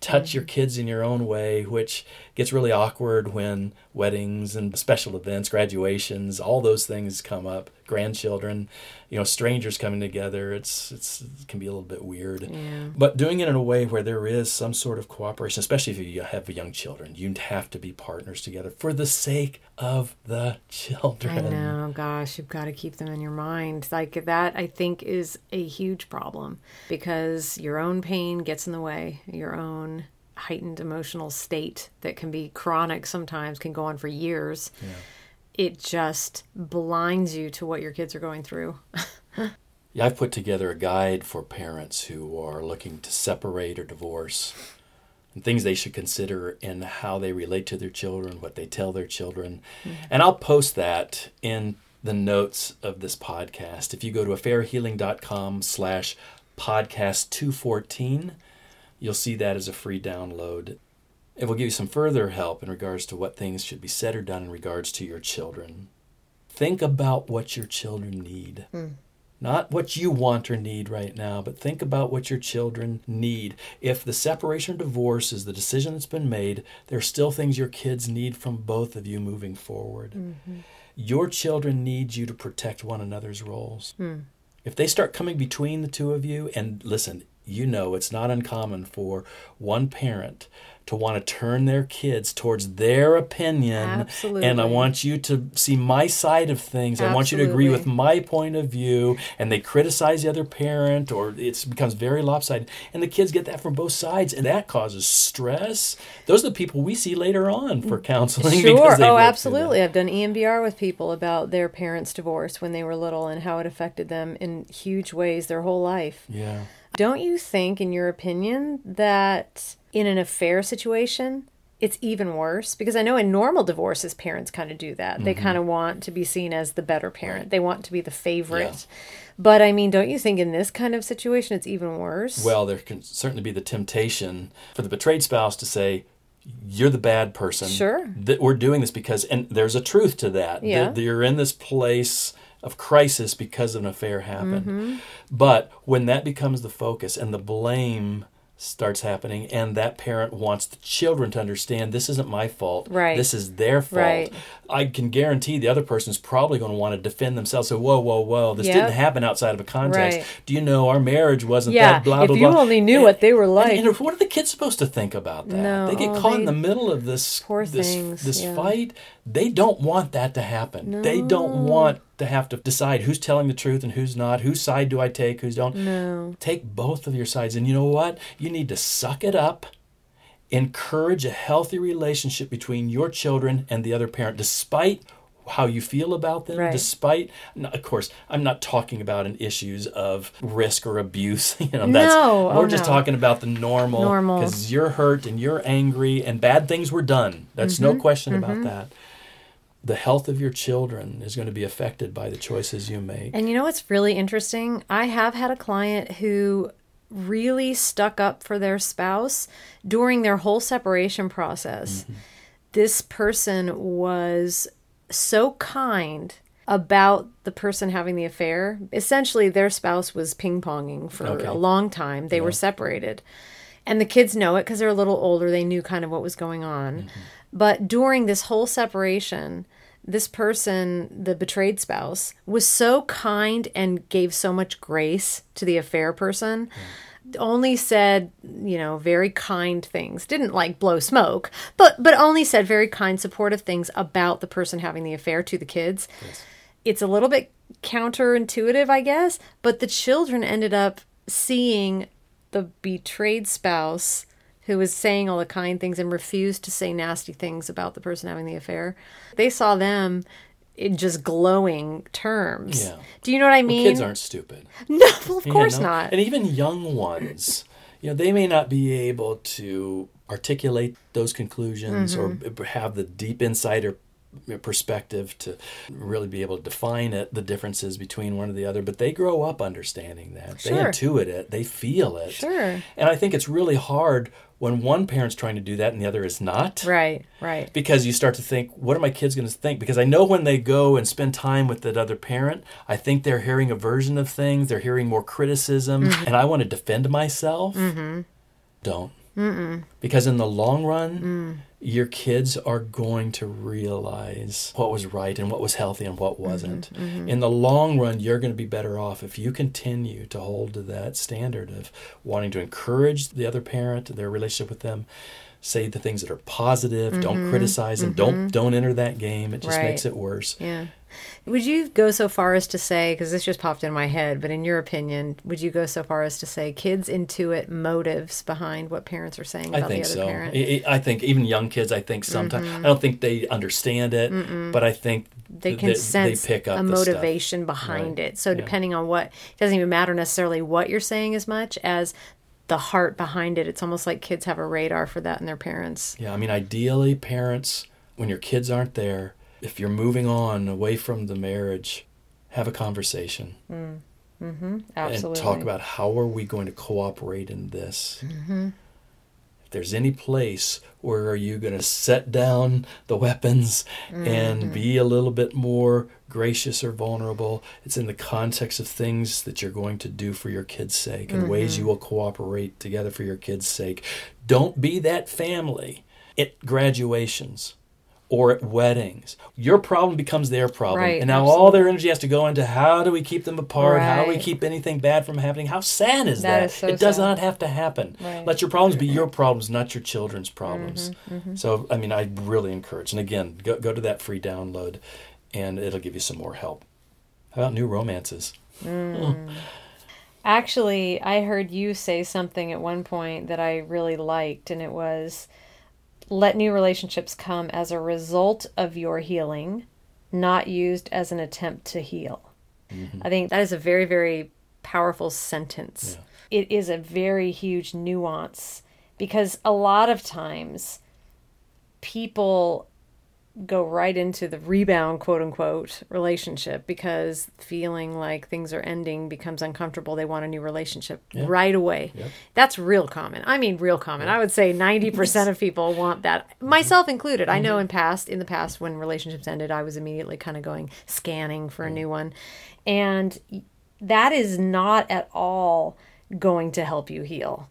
[0.01, 0.49] touch your mm.
[0.49, 6.41] kids in your own way, which gets really awkward when weddings and special events, graduations,
[6.41, 7.71] all those things come up.
[7.93, 8.71] Grandchildren,
[9.11, 10.53] you know, strangers coming together.
[10.55, 12.43] It's it's it can be a little bit weird.
[12.43, 12.89] Yeah.
[12.97, 15.99] But doing it in a way where there is some sort of cooperation, especially if
[15.99, 20.57] you have young children, you have to be partners together for the sake of the
[20.71, 21.47] children.
[21.47, 23.89] I know, gosh, you've got to keep them in your mind.
[23.93, 28.81] Like that, I think, is a huge problem because your own pain gets in the
[28.81, 34.09] way, your own heightened emotional state that can be chronic sometimes, can go on for
[34.09, 34.71] years.
[35.55, 38.79] It just blinds you to what your kids are going through.
[39.95, 44.55] Yeah, I've put together a guide for parents who are looking to separate or divorce
[45.35, 48.93] and things they should consider in how they relate to their children, what they tell
[48.93, 49.61] their children.
[49.85, 50.05] Mm-hmm.
[50.11, 53.93] And I'll post that in the notes of this podcast.
[53.93, 56.17] If you go to affairhealing.com slash
[56.57, 58.33] podcast 214,
[58.99, 60.79] you'll see that as a free download.
[61.37, 64.15] It will give you some further help in regards to what things should be said
[64.15, 65.89] or done in regards to your children.
[66.49, 68.67] Think about what your children need.
[68.71, 68.89] Hmm.
[69.41, 73.57] Not what you want or need right now, but think about what your children need.
[73.81, 77.59] If the separation or divorce is the decision that's been made, there are still things
[77.59, 80.13] your kids need from both of you moving forward.
[80.13, 80.59] Mm-hmm.
[80.95, 83.95] Your children need you to protect one another's roles.
[83.97, 84.19] Hmm.
[84.65, 88.31] If they start coming between the two of you, and listen, you know it's not
[88.31, 89.25] uncommon for
[89.59, 90.47] one parent
[90.87, 94.09] to want to turn their kids towards their opinion.
[94.23, 97.01] And I want you to see my side of things.
[97.01, 99.17] I want you to agree with my point of view.
[99.39, 102.71] And they criticize the other parent, or it becomes very lopsided.
[102.93, 105.97] And the kids get that from both sides, and that causes stress.
[106.27, 108.53] Those are the people we see later on for mm, counseling.
[108.63, 108.71] Sure.
[108.71, 109.29] Oh, lived through that.
[109.29, 109.83] absolutely.
[109.83, 113.59] I've done EMDR with people about their parents' divorce when they were little and how
[113.59, 116.25] it affected them in huge ways their whole life.
[116.29, 116.65] Yeah.
[116.97, 121.49] Don't you think, in your opinion, that in an affair situation,
[121.81, 122.75] it's even worse?
[122.75, 125.17] Because I know in normal divorces, parents kind of do that.
[125.17, 125.25] Mm-hmm.
[125.25, 128.01] They kind of want to be seen as the better parent, they want to be
[128.01, 128.87] the favorite.
[129.39, 132.45] But I mean, don't you think in this kind of situation, it's even worse?
[132.45, 136.05] Well, there can certainly be the temptation for the betrayed spouse to say,
[136.69, 138.13] "You're the bad person." Sure.
[138.15, 140.63] That we're doing this because, and there's a truth to that.
[140.63, 140.91] Yeah.
[140.91, 144.67] That you're in this place of crisis because an affair happened.
[144.67, 144.97] Mm-hmm.
[145.31, 148.25] But when that becomes the focus and the blame
[148.57, 153.17] starts happening and that parent wants the children to understand this isn't my fault Right.
[153.17, 154.33] this is their fault Right.
[154.71, 157.99] i can guarantee the other person's probably going to want to defend themselves so whoa
[157.99, 158.75] whoa whoa this Yep.
[158.77, 160.27] didn't happen outside of a context Right.
[160.47, 161.95] do you know our marriage wasn't yeah.
[161.95, 163.73] that blah if blah you blah only knew And- what they were like.
[163.73, 165.57] and, and what are the kids supposed to think about that?
[165.57, 168.55] No, they get oh, caught in the middle of this Poor this, things, this yeah.
[168.55, 168.93] fight.
[169.25, 171.03] They don't want that to happen.
[171.03, 174.41] They don't want to have to decide who's telling the truth and who's not.
[174.41, 175.41] Whose side do I take?
[175.43, 175.77] Who's don't?
[175.77, 176.35] no.
[176.41, 177.55] Take both of your sides.
[177.55, 178.19] And you know what?
[178.39, 179.67] You need to suck it up.
[180.51, 185.03] Encourage a healthy relationship between your children and the other parent, despite
[185.49, 186.71] how you feel about them, Right.
[186.71, 191.57] despite, of course, I'm not talking about in issues of risk or abuse.
[191.61, 192.89] You know, that's, No, we're oh, just no.
[192.91, 194.39] talking about the normal, Normal.
[194.41, 197.47] because you're hurt and you're angry and bad things were done.
[197.55, 197.85] That's Mm-hmm.
[197.85, 198.93] no question about that.
[199.85, 203.35] The health of your children is going to be affected by the choices you make.
[203.35, 204.85] And you know what's really interesting?
[204.89, 206.71] I have had a client who
[207.11, 209.49] really stuck up for their spouse
[209.87, 212.03] during their whole separation process.
[212.05, 212.13] Mm-hmm.
[212.73, 214.69] This person was
[215.11, 216.35] so kind
[216.69, 218.79] about the person having the affair.
[218.93, 221.45] Essentially, their spouse was ping ponging for Okay.
[221.45, 222.29] a long time.
[222.29, 223.21] They were separated.
[223.85, 225.51] And the kids know it because they're a little older.
[225.51, 226.99] They knew kind of what was going on.
[227.01, 227.21] Mm-hmm.
[227.53, 229.67] But during this whole separation,
[230.05, 235.77] this person, the betrayed spouse, was so kind and gave so much grace to the
[235.77, 236.69] affair person.
[237.39, 240.27] Only said, you know, very kind things.
[240.27, 244.81] Didn't like blow smoke, but but only said very kind, supportive things about the person
[244.81, 246.09] having the affair to the kids.
[246.85, 252.09] It's a little bit counterintuitive, I guess, but the children ended up seeing
[252.51, 254.27] the betrayed spouse
[254.67, 258.01] who was saying all the kind things and refused to say nasty things about the
[258.01, 258.95] person having the affair.
[259.37, 260.23] They saw them
[260.77, 262.85] in just glowing terms.
[262.85, 262.97] Yeah.
[263.23, 263.87] Do you know what I Well, mean?
[263.87, 264.67] kids aren't stupid.
[264.89, 265.87] No, well, of You course know?
[265.89, 266.13] not.
[266.13, 267.65] And even young ones,
[268.01, 272.61] you know, they may not be able to articulate those conclusions Mm-hmm.
[272.63, 273.97] or have the deep insight or
[274.63, 275.57] perspective to
[275.91, 279.13] really be able to define it, the differences between one or the other, but they
[279.13, 280.61] grow up understanding that.
[280.61, 280.73] sure.
[280.77, 282.33] They intuit it, they feel it.
[282.33, 282.81] Sure.
[282.97, 284.31] And I think it's really hard
[284.63, 287.73] when one parent's trying to do that and the other is not Right, right.
[287.73, 289.81] because you start to think, what are my kids going to think?
[289.81, 293.25] Because I know when they go and spend time with that other parent, I think
[293.25, 296.27] they're hearing a version of things, they're hearing more criticism, Mm-hmm.
[296.29, 297.75] and I want to defend myself.
[298.85, 299.11] Don't.
[300.01, 301.57] Because in the long run, Mm.
[301.81, 306.39] your kids are going to realize what was right and what was healthy and what
[306.39, 306.91] wasn't.
[306.93, 310.75] In the long run, you're going to be better off if you continue to hold
[310.75, 311.91] to that standard of
[312.25, 315.07] wanting to encourage the other parent, their relationship with them.
[315.65, 317.21] Say the things that are positive.
[317.21, 317.51] Don't mm-hmm.
[317.51, 318.15] criticize them.
[318.15, 318.47] Don't mm-hmm.
[318.49, 319.55] don't enter that game.
[319.55, 319.91] It just Right.
[319.91, 320.57] makes it worse.
[320.59, 320.87] Yeah.
[321.47, 324.41] Would you go so far as to say, because this just popped in my head,
[324.41, 328.43] but in your opinion, would you go so far as to say kids intuit motives
[328.43, 330.27] behind what parents are saying I about think the other so.
[330.27, 330.57] parent?
[330.57, 331.93] I, I think even young kids.
[331.93, 332.85] I think sometimes mm-hmm.
[332.85, 336.81] I don't think they understand it, but I think they th- can sense pick up
[336.81, 337.15] a the stuff.
[337.15, 338.31] motivation behind Right.
[338.31, 338.39] it.
[338.39, 338.57] So Yeah.
[338.57, 342.15] depending on what, it doesn't even matter necessarily what you're saying as much as
[342.69, 343.67] the heart behind it.
[343.67, 346.17] It's almost like kids have a radar for that in their parents.
[346.19, 347.87] Yeah, I mean, ideally, parents,
[348.17, 352.07] when your kids aren't there, if you're moving on away from the marriage,
[352.51, 353.55] have a conversation
[354.41, 354.89] Absolutely.
[354.97, 358.23] and talk about how are we going to cooperate in this.
[358.27, 358.71] Mm-hmm.
[359.73, 364.27] There's any place where are you going to set down the weapons Mm-hmm.
[364.27, 369.43] and be a little bit more gracious or vulnerable, it's in the context of things
[369.43, 371.81] that you're going to do for your kids' sake and ways Mm-hmm.
[371.83, 374.03] you will cooperate together for your kids' sake.
[374.47, 376.05] Don't be that family
[376.39, 377.75] at graduations
[378.33, 379.37] or at weddings.
[379.57, 381.03] Your problem becomes their problem.
[381.03, 383.59] Right, and now all their energy has to go into how do we keep them
[383.59, 384.01] apart?
[384.01, 385.67] How do we keep anything bad from happening?
[385.67, 386.65] How sad is That that?
[386.65, 387.23] is so it does sad.
[387.23, 388.17] not have to happen.
[388.19, 388.37] Right.
[388.37, 391.11] Mm-hmm, Let your problems be your problems, not your children's problems.
[391.57, 393.13] So, I mean, I really encourage.
[393.13, 394.97] And again, go, go to that free download
[395.53, 396.87] and it'll give you some more help.
[397.51, 398.55] How about new romances?
[400.45, 404.91] Actually, I heard you say something at one point that I really liked, and it
[404.91, 405.47] was
[406.33, 409.87] let new relationships come as a result of your healing,
[410.33, 412.51] not used as an attempt to heal.
[412.91, 413.19] Mm-hmm.
[413.23, 414.51] I think that is a very, very
[414.83, 416.17] powerful sentence.
[416.51, 418.83] It is a very huge nuance
[419.19, 421.01] because a lot of times
[422.01, 422.89] people
[423.67, 429.61] go right into the rebound quote unquote relationship because feeling like things are ending becomes
[429.61, 430.17] uncomfortable.
[430.17, 432.13] They want a new relationship right away.
[432.15, 432.31] Yep.
[432.55, 433.43] that's real common.
[433.45, 434.29] I mean real common.
[434.29, 437.49] I would say 90% of people want that myself included.
[437.49, 437.83] I know mm-hmm.
[437.83, 441.69] in past in the past when relationships ended i was immediately kind of going scanning
[441.69, 442.33] for a new one.
[442.87, 443.39] And
[444.01, 445.97] that is not at all
[446.39, 447.69] going to help you heal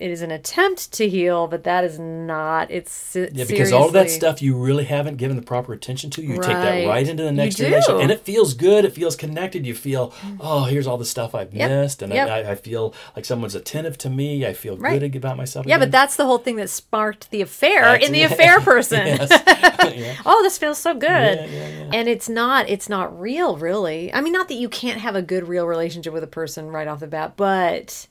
[0.00, 2.70] it is an attempt to heal, but that is not.
[2.70, 6.22] It's Yeah, because all of that stuff you really haven't given the proper attention to,
[6.22, 6.86] you take that Right.
[6.88, 7.66] right into the next do.
[7.66, 8.84] relation, and it feels good.
[8.86, 9.66] It feels connected.
[9.66, 11.70] You feel, oh, here's all the stuff I've Yep.
[11.70, 12.28] missed, and Yep.
[12.28, 14.46] I, I feel like someone's attentive to me.
[14.46, 14.98] I feel Right.
[14.98, 15.66] good about myself.
[15.66, 19.06] Yeah, but that's the whole thing that sparked the affair That's- in the affair person.
[19.30, 20.16] yeah.
[20.24, 21.48] oh, this feels so good.
[21.50, 21.90] Yeah.
[21.92, 24.12] And it's not it's not real really.
[24.14, 26.88] I mean not that you can't have a good real relationship with a person right
[26.88, 28.06] off the bat, but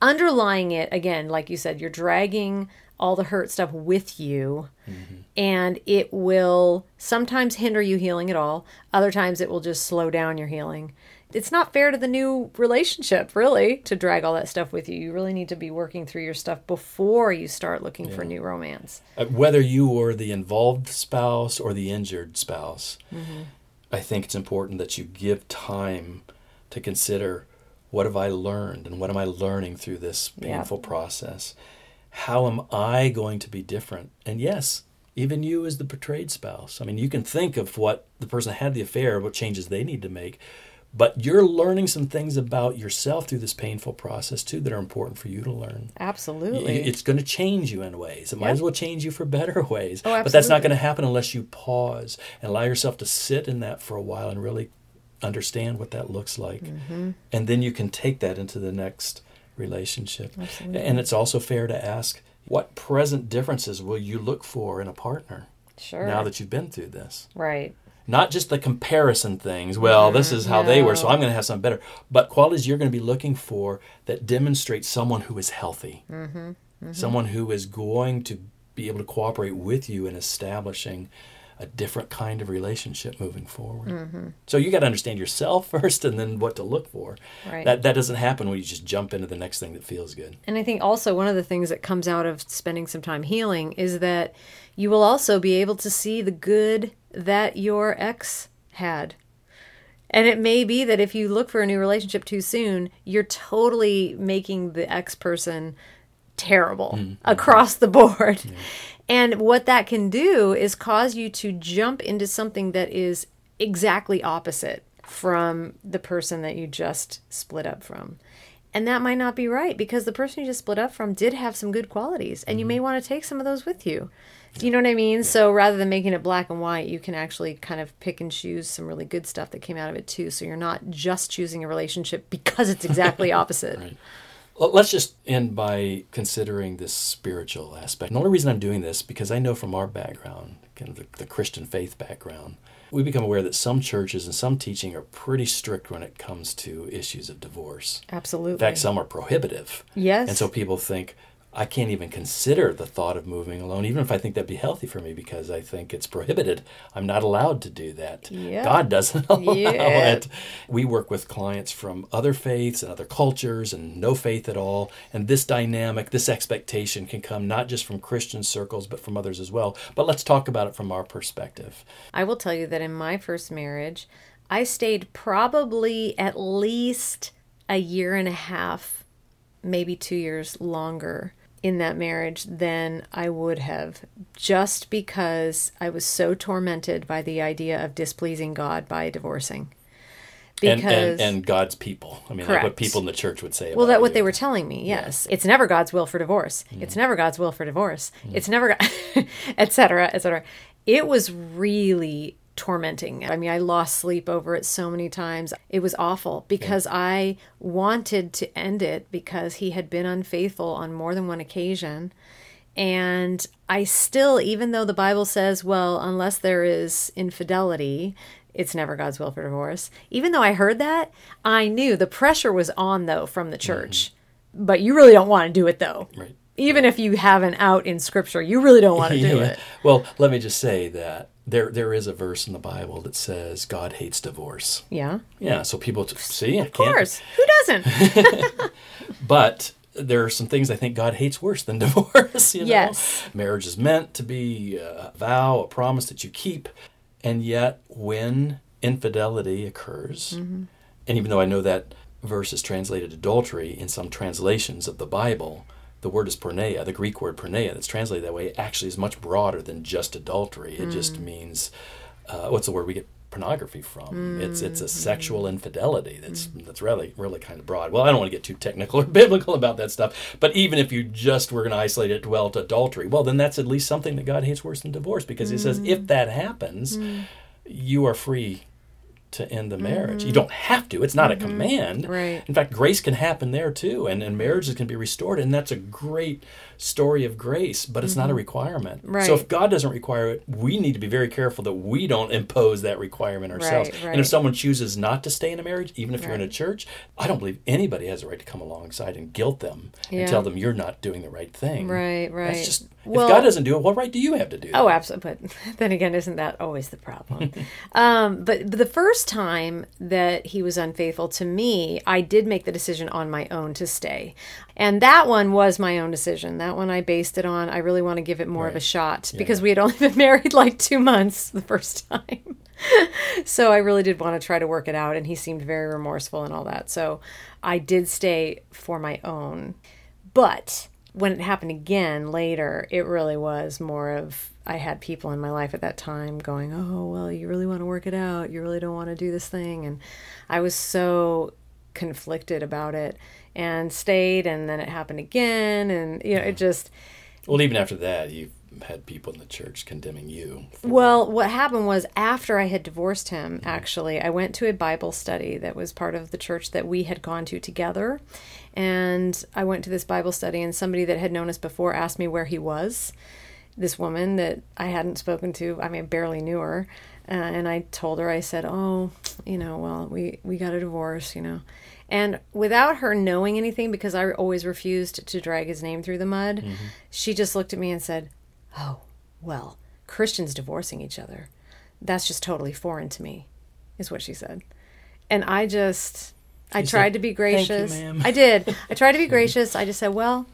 [0.00, 2.68] underlying it again, like you said, you're dragging
[2.98, 4.68] all the hurt stuff with you
[5.36, 8.64] and it will sometimes hinder you healing at all.
[8.92, 10.92] Other times it will just slow down your healing.
[11.32, 14.96] It's not fair to the new relationship, really, to drag all that stuff with you.
[14.96, 18.40] You really need to be working through your stuff before you start looking for new
[18.40, 19.00] romance.
[19.16, 22.98] Uh, whether you are the involved spouse or the injured spouse,
[23.90, 26.22] I think it's important that you give time
[26.70, 27.46] to consider
[27.94, 30.56] what have I learned and what am I learning through this Yeah.
[30.56, 31.54] painful process?
[32.10, 34.10] How am I going to be different?
[34.26, 34.82] And yes,
[35.16, 36.80] even you as the betrayed spouse.
[36.80, 39.68] I mean, you can think of what the person that had the affair, what changes
[39.68, 40.38] they need to make,
[40.96, 45.18] but you're learning some things about yourself through this painful process too that are important
[45.18, 45.90] for you to learn.
[46.00, 46.82] Absolutely.
[46.84, 48.32] It's going to change you in ways.
[48.32, 48.54] It might Yep.
[48.54, 50.02] as well change you for better ways.
[50.04, 50.22] Oh, absolutely.
[50.24, 53.60] but that's not going to happen unless you pause and allow yourself to sit in
[53.60, 54.70] that for a while and really
[55.24, 56.64] understand what that looks like.
[56.64, 57.10] Mm-hmm.
[57.32, 59.22] And then you can take that into the next
[59.56, 60.34] relationship.
[60.60, 64.92] And it's also fair to ask what present differences will you look for in a
[64.92, 65.46] partner
[65.78, 66.06] sure.
[66.06, 67.28] now that you've been through this?
[67.34, 67.74] right.
[68.06, 69.78] Not just the comparison things.
[69.78, 70.36] Well, this mm-hmm.
[70.36, 71.08] is how they were, so.
[71.08, 71.80] I'm going to have something better.
[72.10, 76.38] But qualities you're going to be looking for that demonstrate someone who is healthy, mm-hmm.
[76.38, 76.92] Mm-hmm.
[76.92, 78.38] someone who is going to
[78.74, 81.08] be able to cooperate with you in establishing
[81.58, 83.88] a different kind of relationship moving forward.
[83.88, 84.28] Mm-hmm.
[84.46, 87.16] So you got to understand yourself first and then what to look for.
[87.50, 87.64] Right.
[87.64, 90.36] That that doesn't happen when you just jump into the next thing that feels good.
[90.46, 93.22] And I think also one of the things that comes out of spending some time
[93.22, 94.34] healing is that
[94.76, 99.14] you will also be able to see the good that your ex had.
[100.10, 103.24] And it may be that if you look for a new relationship too soon, you're
[103.24, 105.74] totally making the ex person
[106.36, 107.14] terrible mm-hmm.
[107.24, 108.42] across the board.
[109.08, 113.26] And what that can do is cause you to jump into something that is
[113.58, 118.18] exactly opposite from the person that you just split up from.
[118.72, 121.32] And that might not be right because the person you just split up from did
[121.34, 122.68] have some good qualities and you mm-hmm.
[122.68, 124.10] may want to take some of those with you.
[124.60, 125.24] You know what I mean?
[125.24, 128.30] So rather than making it black and white, you can actually kind of pick and
[128.30, 130.30] choose some really good stuff that came out of it too.
[130.30, 133.78] So you're not just choosing a relationship because it's exactly opposite.
[133.78, 133.90] Well,
[134.56, 138.10] let's just end by considering this spiritual aspect.
[138.10, 140.96] And the only reason I'm doing this because I know from our background, kind of
[140.96, 142.56] the, the Christian faith background,
[142.90, 146.54] we become aware that some churches and some teaching are pretty strict when it comes
[146.54, 148.02] to issues of divorce.
[148.12, 148.52] Absolutely.
[148.52, 149.84] In fact, some are prohibitive.
[149.94, 150.28] Yes.
[150.28, 151.16] And so people think,
[151.56, 154.56] I can't even consider the thought of moving alone, even if I think that'd be
[154.56, 156.62] healthy for me, because I think it's prohibited.
[156.94, 158.30] I'm not allowed to do that.
[158.30, 158.64] Yeah.
[158.64, 160.12] God doesn't allow Yeah.
[160.14, 160.28] it.
[160.68, 164.90] We work with clients from other faiths and other cultures and no faith at all.
[165.12, 169.38] And this dynamic, this expectation can come not just from Christian circles, but from others
[169.38, 169.76] as well.
[169.94, 171.84] But let's talk about it from our perspective.
[172.12, 174.08] I will tell you that in my first marriage,
[174.50, 177.30] I stayed probably at least
[177.68, 179.04] a year and a half,
[179.62, 181.32] maybe two years longer
[181.64, 184.02] in that marriage than I would have,
[184.36, 189.72] just because I was so tormented by the idea of displeasing God by divorcing.
[190.62, 192.22] And, Because and, and God's people.
[192.28, 194.14] I mean, like what people in the church would say well, that what you.
[194.14, 194.86] they were telling me.
[194.86, 196.66] Yes, it's never God's will for divorce.
[196.70, 196.82] Mm-hmm.
[196.82, 198.12] It's never God's will for divorce.
[198.26, 198.36] Mm-hmm.
[198.36, 198.76] It's never,
[199.58, 200.44] et cetera, et cetera.
[200.84, 203.28] It was really tormenting.
[203.28, 205.52] I mean, I lost sleep over it so many times.
[205.68, 210.92] It was awful because I wanted to end it because he had been unfaithful on
[210.92, 212.12] more than one occasion.
[212.76, 218.14] And I still, even though the Bible says, well, unless there is infidelity,
[218.52, 219.90] it's never God's will for divorce.
[220.10, 221.12] Even though I heard that,
[221.44, 223.66] I knew the pressure was on, though, from the mm-hmm.
[223.66, 224.12] church.
[224.52, 226.08] But you really don't want to do it, though.
[226.16, 226.36] Right.
[226.56, 229.44] Even if you have an out in scripture, you really don't want to do Yeah.
[229.44, 229.58] it.
[229.82, 233.14] Well, let me just say that there there is a verse in the Bible that
[233.16, 234.84] says God hates divorce.
[234.88, 235.18] Yeah.
[235.40, 237.20] Yeah, so people t- see, Of course.
[237.36, 237.44] Who
[237.82, 238.72] doesn't?
[239.26, 242.54] But there are some things I think God hates worse than divorce.
[242.54, 242.66] You know?
[242.68, 243.22] Yes.
[243.34, 246.68] marriage is meant to be a vow, a promise that you keep,
[247.22, 250.64] and yet when infidelity occurs, Mm-hmm.
[251.06, 255.06] and even though I know that verse is translated adultery in some translations of the
[255.06, 255.66] Bible.
[256.04, 259.22] The word is porneia, the Greek word porneia that's translated that way, actually is much
[259.22, 260.76] broader than just adultery.
[260.76, 261.24] It just Mm.
[261.24, 261.70] means,
[262.28, 264.38] uh, what's the word we get pornography from?
[264.38, 267.90] It's it's a sexual infidelity that's that's really really kind of broad.
[267.90, 270.78] Well, I don't want to get too technical or biblical about that stuff, but even
[270.78, 273.66] if you just were going to isolate it well to adultery, well, then that's at
[273.66, 276.98] least something that God hates worse than divorce because He says if that happens,
[277.64, 278.64] you are free
[279.34, 280.22] to end the marriage.
[280.22, 280.34] You mm-hmm.
[280.34, 281.02] don't have to.
[281.02, 281.46] It's not a mm-hmm.
[281.46, 282.08] command.
[282.08, 282.42] Right.
[282.46, 285.70] In fact, grace can happen there too, and, and marriages can be restored, and that's
[285.70, 286.44] a great
[286.76, 288.38] story of grace, but it's not a mm-hmm.
[288.38, 289.00] requirement.
[289.04, 289.26] Right.
[289.26, 292.32] So if God doesn't require it, we need to be very careful that we don't
[292.32, 293.90] impose that requirement ourselves.
[293.90, 296.40] Right, And if someone chooses not to stay in a marriage, even if you're in
[296.40, 299.92] a church, I don't believe anybody has a right to come alongside and guilt them
[300.10, 300.20] Yeah.
[300.20, 301.88] and tell them you're not doing the right thing.
[301.88, 302.54] Right, right.
[302.54, 304.70] That's just Well- if God doesn't do it, what right do you have to do
[304.72, 304.80] that?
[304.80, 305.36] Oh, absolutely.
[305.36, 307.52] But then again, isn't that always the problem?
[307.92, 312.64] um, but, but the first time that he was unfaithful to me, I did make
[312.64, 314.34] the decision on my own to stay.
[314.76, 316.58] And that one was my own decision.
[316.58, 317.68] That one I based it on.
[317.68, 318.82] I really want to give it more of a Right.
[318.82, 322.56] shot because we had only been married like two months the first time.
[323.44, 325.16] so I really did want to try to work it out.
[325.16, 326.90] And he seemed very remorseful and all that.
[326.90, 327.20] So
[327.62, 329.74] I did stay for my own.
[330.34, 335.40] But when it happened again later, it really was more of I had people in
[335.40, 338.50] my life at that time going, "Oh, well, you really want to work it out.
[338.50, 340.00] You really don't want to do this thing." And
[340.48, 341.54] I was so
[341.94, 343.16] conflicted about it
[343.54, 346.90] and stayed and then it happened again and you know, it just
[347.46, 348.50] Well, even after that, you've
[348.82, 350.64] had people in the church condemning you.
[350.72, 353.68] for- Well, what happened was after I had divorced him, mm-hmm.
[353.68, 357.04] actually, I went to a Bible study that was part of the church that we
[357.04, 358.20] had gone to together.
[358.74, 362.18] And I went to this Bible study, and somebody that had known us before asked
[362.18, 363.12] me where he was.
[363.76, 366.86] This woman that I hadn't spoken to, I mean, I barely knew her.
[367.28, 369.10] Uh, and I told her, I said, Oh,
[369.46, 371.60] you know, well, we, we got a divorce, you know.
[372.08, 376.26] And without her knowing anything, because I always refused to drag his name through the
[376.26, 376.62] mud,
[377.10, 378.28] she just looked at me and said,
[378.78, 378.98] Oh,
[379.40, 381.48] well, Christians divorcing each other.
[382.02, 383.46] That's just totally foreign to me,
[383.98, 384.62] is what she said.
[385.30, 386.33] And I just,
[386.74, 387.90] I tried said, to be "Thank you, gracious.
[387.92, 388.76] ma'am." I did.
[388.90, 389.74] I tried to be gracious.
[389.76, 390.46] I just said, well,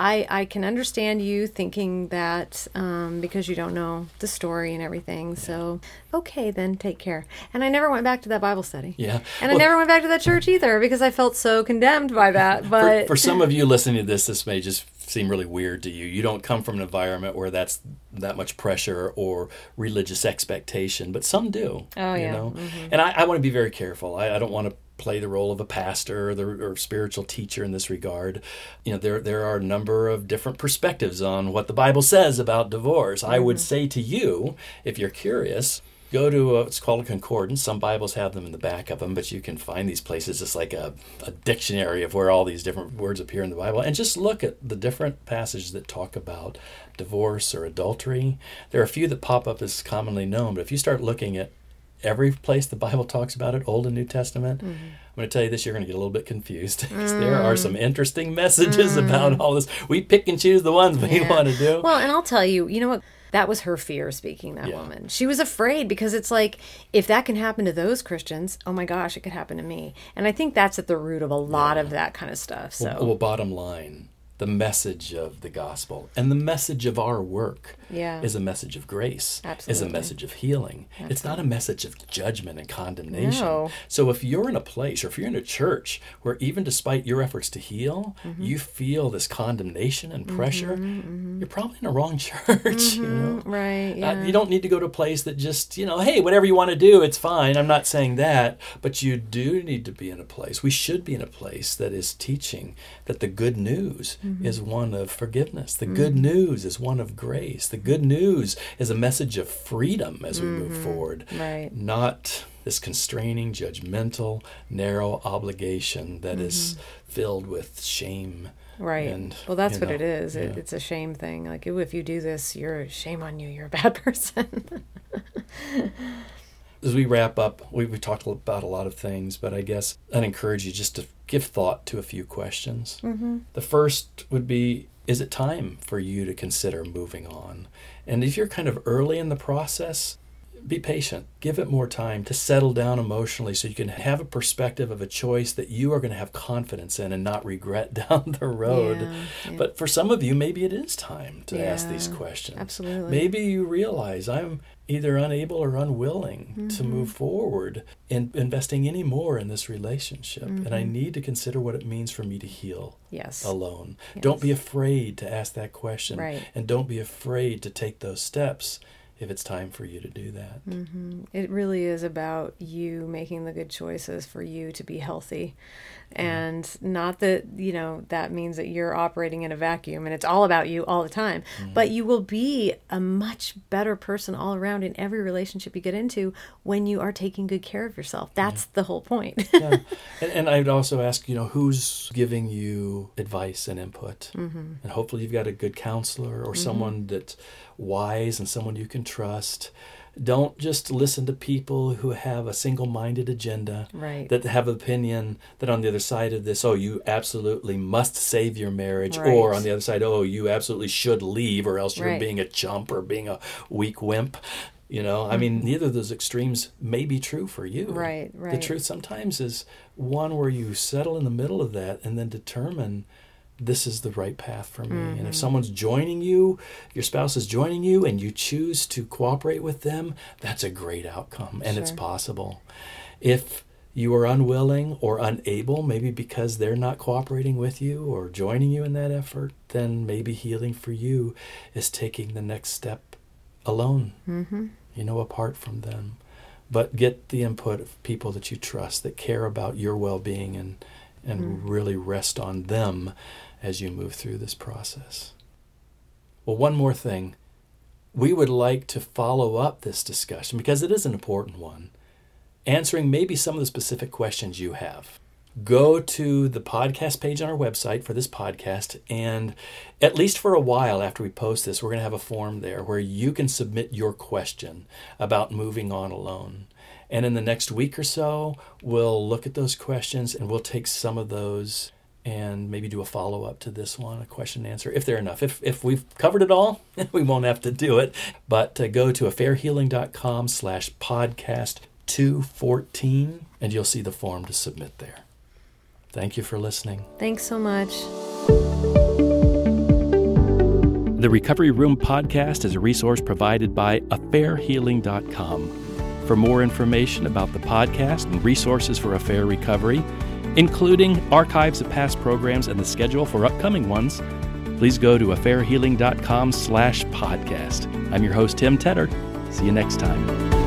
[0.00, 4.82] I, I can understand you thinking that um, because you don't know the story and
[4.82, 5.36] everything.
[5.36, 5.80] So,
[6.14, 7.26] okay, then take care.
[7.52, 8.94] And I never went back to that Bible study.
[8.96, 9.20] Yeah.
[9.42, 12.30] And I never went back to that church either because I felt so condemned by
[12.30, 12.64] that.
[12.70, 15.90] But for some of you listening to this, this may just seem really weird to
[15.90, 16.06] you.
[16.06, 17.80] You don't come from an environment where that's
[18.12, 21.88] that much pressure or religious expectation, but some do.
[21.96, 22.32] Oh, you yeah.
[22.32, 22.54] know?
[22.92, 24.14] And I, I want to be very careful.
[24.14, 27.24] I, I don't want to play the role of a pastor or, the, or spiritual
[27.24, 28.42] teacher in this regard.
[28.84, 32.38] You know, there there are a number of different perspectives on what the Bible says
[32.38, 33.24] about divorce.
[33.24, 33.62] I would mm-hmm.
[33.62, 35.80] say to you, if you're curious,
[36.12, 37.62] go to a, it's called a concordance.
[37.62, 40.42] Some Bibles have them in the back of them, but you can find these places.
[40.42, 40.92] It's like a,
[41.24, 44.44] a dictionary of where all these different words appear in the Bible, and just look
[44.44, 46.58] at the different passages that talk about
[46.96, 48.38] divorce or adultery.
[48.70, 51.36] There are a few that pop up as commonly known, but if you start looking
[51.36, 51.52] at
[52.02, 54.70] every place the Bible talks about it, Old and New Testament, mm-hmm.
[54.70, 56.80] I'm going to tell you this, you're going to get a little bit confused.
[56.88, 57.58] 'cause There are mm.
[57.58, 59.06] some interesting messages mm.
[59.06, 59.66] about all this.
[59.88, 61.28] We pick and choose the ones we Yeah.
[61.28, 61.80] want to do.
[61.82, 63.02] Well, and I'll tell you, you know what?
[63.32, 64.80] That was her fear speaking, that Yeah.
[64.80, 65.06] woman.
[65.08, 66.58] She was afraid because it's like,
[66.92, 69.94] if that can happen to those Christians, oh my gosh, it could happen to me.
[70.16, 72.74] And I think that's at the root of a lot of that kind of stuff.
[72.74, 74.08] So, Well, bottom line,
[74.40, 78.22] the message of the gospel and the message of our work Yeah.
[78.22, 79.72] is a message of grace, Absolutely.
[79.72, 80.86] is a message of healing.
[80.98, 83.44] It's not a message of judgment and condemnation.
[83.44, 83.70] No.
[83.86, 87.04] So if you're in a place or if you're in a church where even despite
[87.06, 88.42] your efforts to heal, Mm-hmm.
[88.42, 90.74] you feel this condemnation and pressure,
[91.38, 93.42] you're probably in the wrong church, you know.
[93.44, 93.94] right.
[94.02, 96.46] Uh, you don't need to go to a place that just, you know, hey, whatever
[96.46, 97.56] you want to do, it's fine.
[97.58, 98.58] I'm not saying that.
[98.80, 101.74] But you do need to be in a place, we should be in a place
[101.74, 102.74] that is teaching
[103.04, 104.46] that the good news Mm-hmm.
[104.46, 105.74] is one of forgiveness.
[105.74, 107.68] The good news is one of grace.
[107.68, 111.26] The good news is a message of freedom as we move forward.
[111.28, 111.40] Mm-hmm.
[111.40, 111.70] Right.
[111.74, 116.76] Not this constraining, judgmental, narrow obligation that is
[117.08, 118.50] filled with shame.
[118.78, 119.08] Right.
[119.08, 120.36] And, well, that's what know, it is.
[120.36, 120.58] It, yeah.
[120.58, 121.44] it's a shame thing.
[121.44, 123.48] Like, ooh, if you do this, you're shame on you.
[123.48, 124.82] You're a bad person.
[126.82, 129.98] as we wrap up, we, we talked about a lot of things, but I guess
[130.14, 132.98] I'd encourage you just to give thought to a few questions.
[133.02, 133.38] Mm-hmm.
[133.52, 137.68] The first would be Is it time for you to consider moving on?
[138.06, 140.18] And if you're kind of early in the process,
[140.66, 141.26] be patient.
[141.40, 145.00] Give it more time to settle down emotionally so you can have a perspective of
[145.00, 148.46] a choice that you are going to have confidence in and not regret down the
[148.46, 149.00] road.
[149.00, 149.14] Yeah,
[149.50, 149.56] yeah.
[149.56, 152.58] But for some of you, maybe it is time to ask these questions.
[152.58, 153.10] absolutely.
[153.10, 156.90] Maybe you realize I'm either unable or unwilling to Mm-hmm.
[156.90, 160.42] move forward in investing any more in this relationship.
[160.44, 160.74] And Mm-hmm.
[160.74, 163.44] I need to consider what it means for me to heal yes.
[163.44, 163.96] alone.
[164.18, 166.18] Don't be afraid to ask that question.
[166.18, 166.42] Right.
[166.54, 168.80] And don't be afraid to take those steps
[169.20, 170.66] if it's time for you to do that.
[170.66, 171.26] Mm.
[171.34, 175.54] It really is about you making the good choices for you to be healthy.
[176.12, 180.24] And not that, you know, that means that you're operating in a vacuum and it's
[180.24, 181.44] all about you all the time.
[181.72, 185.94] But you will be a much better person all around in every relationship you get
[185.94, 188.30] into when you are taking good care of yourself.
[188.34, 189.48] That's the whole point.
[189.52, 189.78] yeah.
[190.20, 194.30] And, and I'd also ask, you know, who's giving you advice and input?
[194.34, 194.72] Mm-hmm.
[194.82, 197.38] And hopefully you've got a good counselor or someone that's
[197.80, 199.70] wise and someone you can trust.
[200.22, 204.28] Don't just listen to people who have a single minded agenda, Right.
[204.28, 208.16] that have an opinion that on the other side of this, oh, you absolutely must
[208.16, 209.32] save your marriage, Right.
[209.32, 212.20] or on the other side, oh, you absolutely should leave, or else you're Right.
[212.20, 213.38] being a chump or being a
[213.70, 214.36] weak wimp.
[214.88, 215.66] You know, I mean, mm-hmm.
[215.66, 217.86] neither of those extremes may be true for you.
[217.86, 218.50] Right, right.
[218.50, 219.64] The truth sometimes is
[219.94, 223.04] one where you settle in the middle of that and then determine
[223.60, 224.96] this is the right path for me.
[224.96, 225.26] And Mm-hmm.
[225.26, 226.58] if someone's joining you,
[226.94, 231.06] your spouse is joining you, and you choose to cooperate with them, that's a great
[231.06, 232.62] outcome and it's possible.
[233.20, 238.70] If you are unwilling or unable, maybe because they're not cooperating with you or joining
[238.70, 241.34] you in that effort, then maybe healing for you
[241.74, 243.16] is taking the next step
[243.66, 244.68] alone, mm-hmm.
[244.94, 246.16] you know, apart from them.
[246.70, 250.56] But get the input of people that you trust, that care about your well being,
[250.56, 250.82] and,
[251.26, 253.12] and really rest on them
[253.62, 255.32] as you move through this process.
[256.44, 257.36] Well, one more thing.
[258.12, 261.90] We would like to follow up this discussion because it is an important one,
[262.66, 265.20] answering maybe some of the specific questions you have.
[265.64, 269.54] Go to the podcast page on our website for this podcast, and
[270.00, 272.60] at least for a while after we post this, we're going to have a form
[272.60, 274.86] there where you can submit your question
[275.18, 276.66] about moving on alone.
[277.10, 280.86] And in the next week or so, we'll look at those questions and we'll take
[280.86, 281.90] some of those
[282.24, 285.16] and maybe do a follow up to this one, a question and answer, if there
[285.16, 285.42] are enough.
[285.42, 288.14] If, if we've covered it all, we won't have to do it.
[288.48, 294.98] But uh, go to affairhealing.com slash podcast 214, and you'll see the form to submit
[294.98, 295.20] there.
[296.12, 297.04] Thank you for listening.
[297.18, 297.94] Thanks so much.
[301.20, 306.24] The Recovery Room podcast is a resource provided by affairhealing.com.
[306.26, 310.02] For more information about the podcast and resources for affair recovery,
[310.56, 314.22] including archives of past programs and the schedule for upcoming ones,
[314.78, 317.86] please go to affairhealing.com slash podcast.
[318.12, 319.08] I'm your host, Tim Tedder.
[319.50, 320.59] See you next time.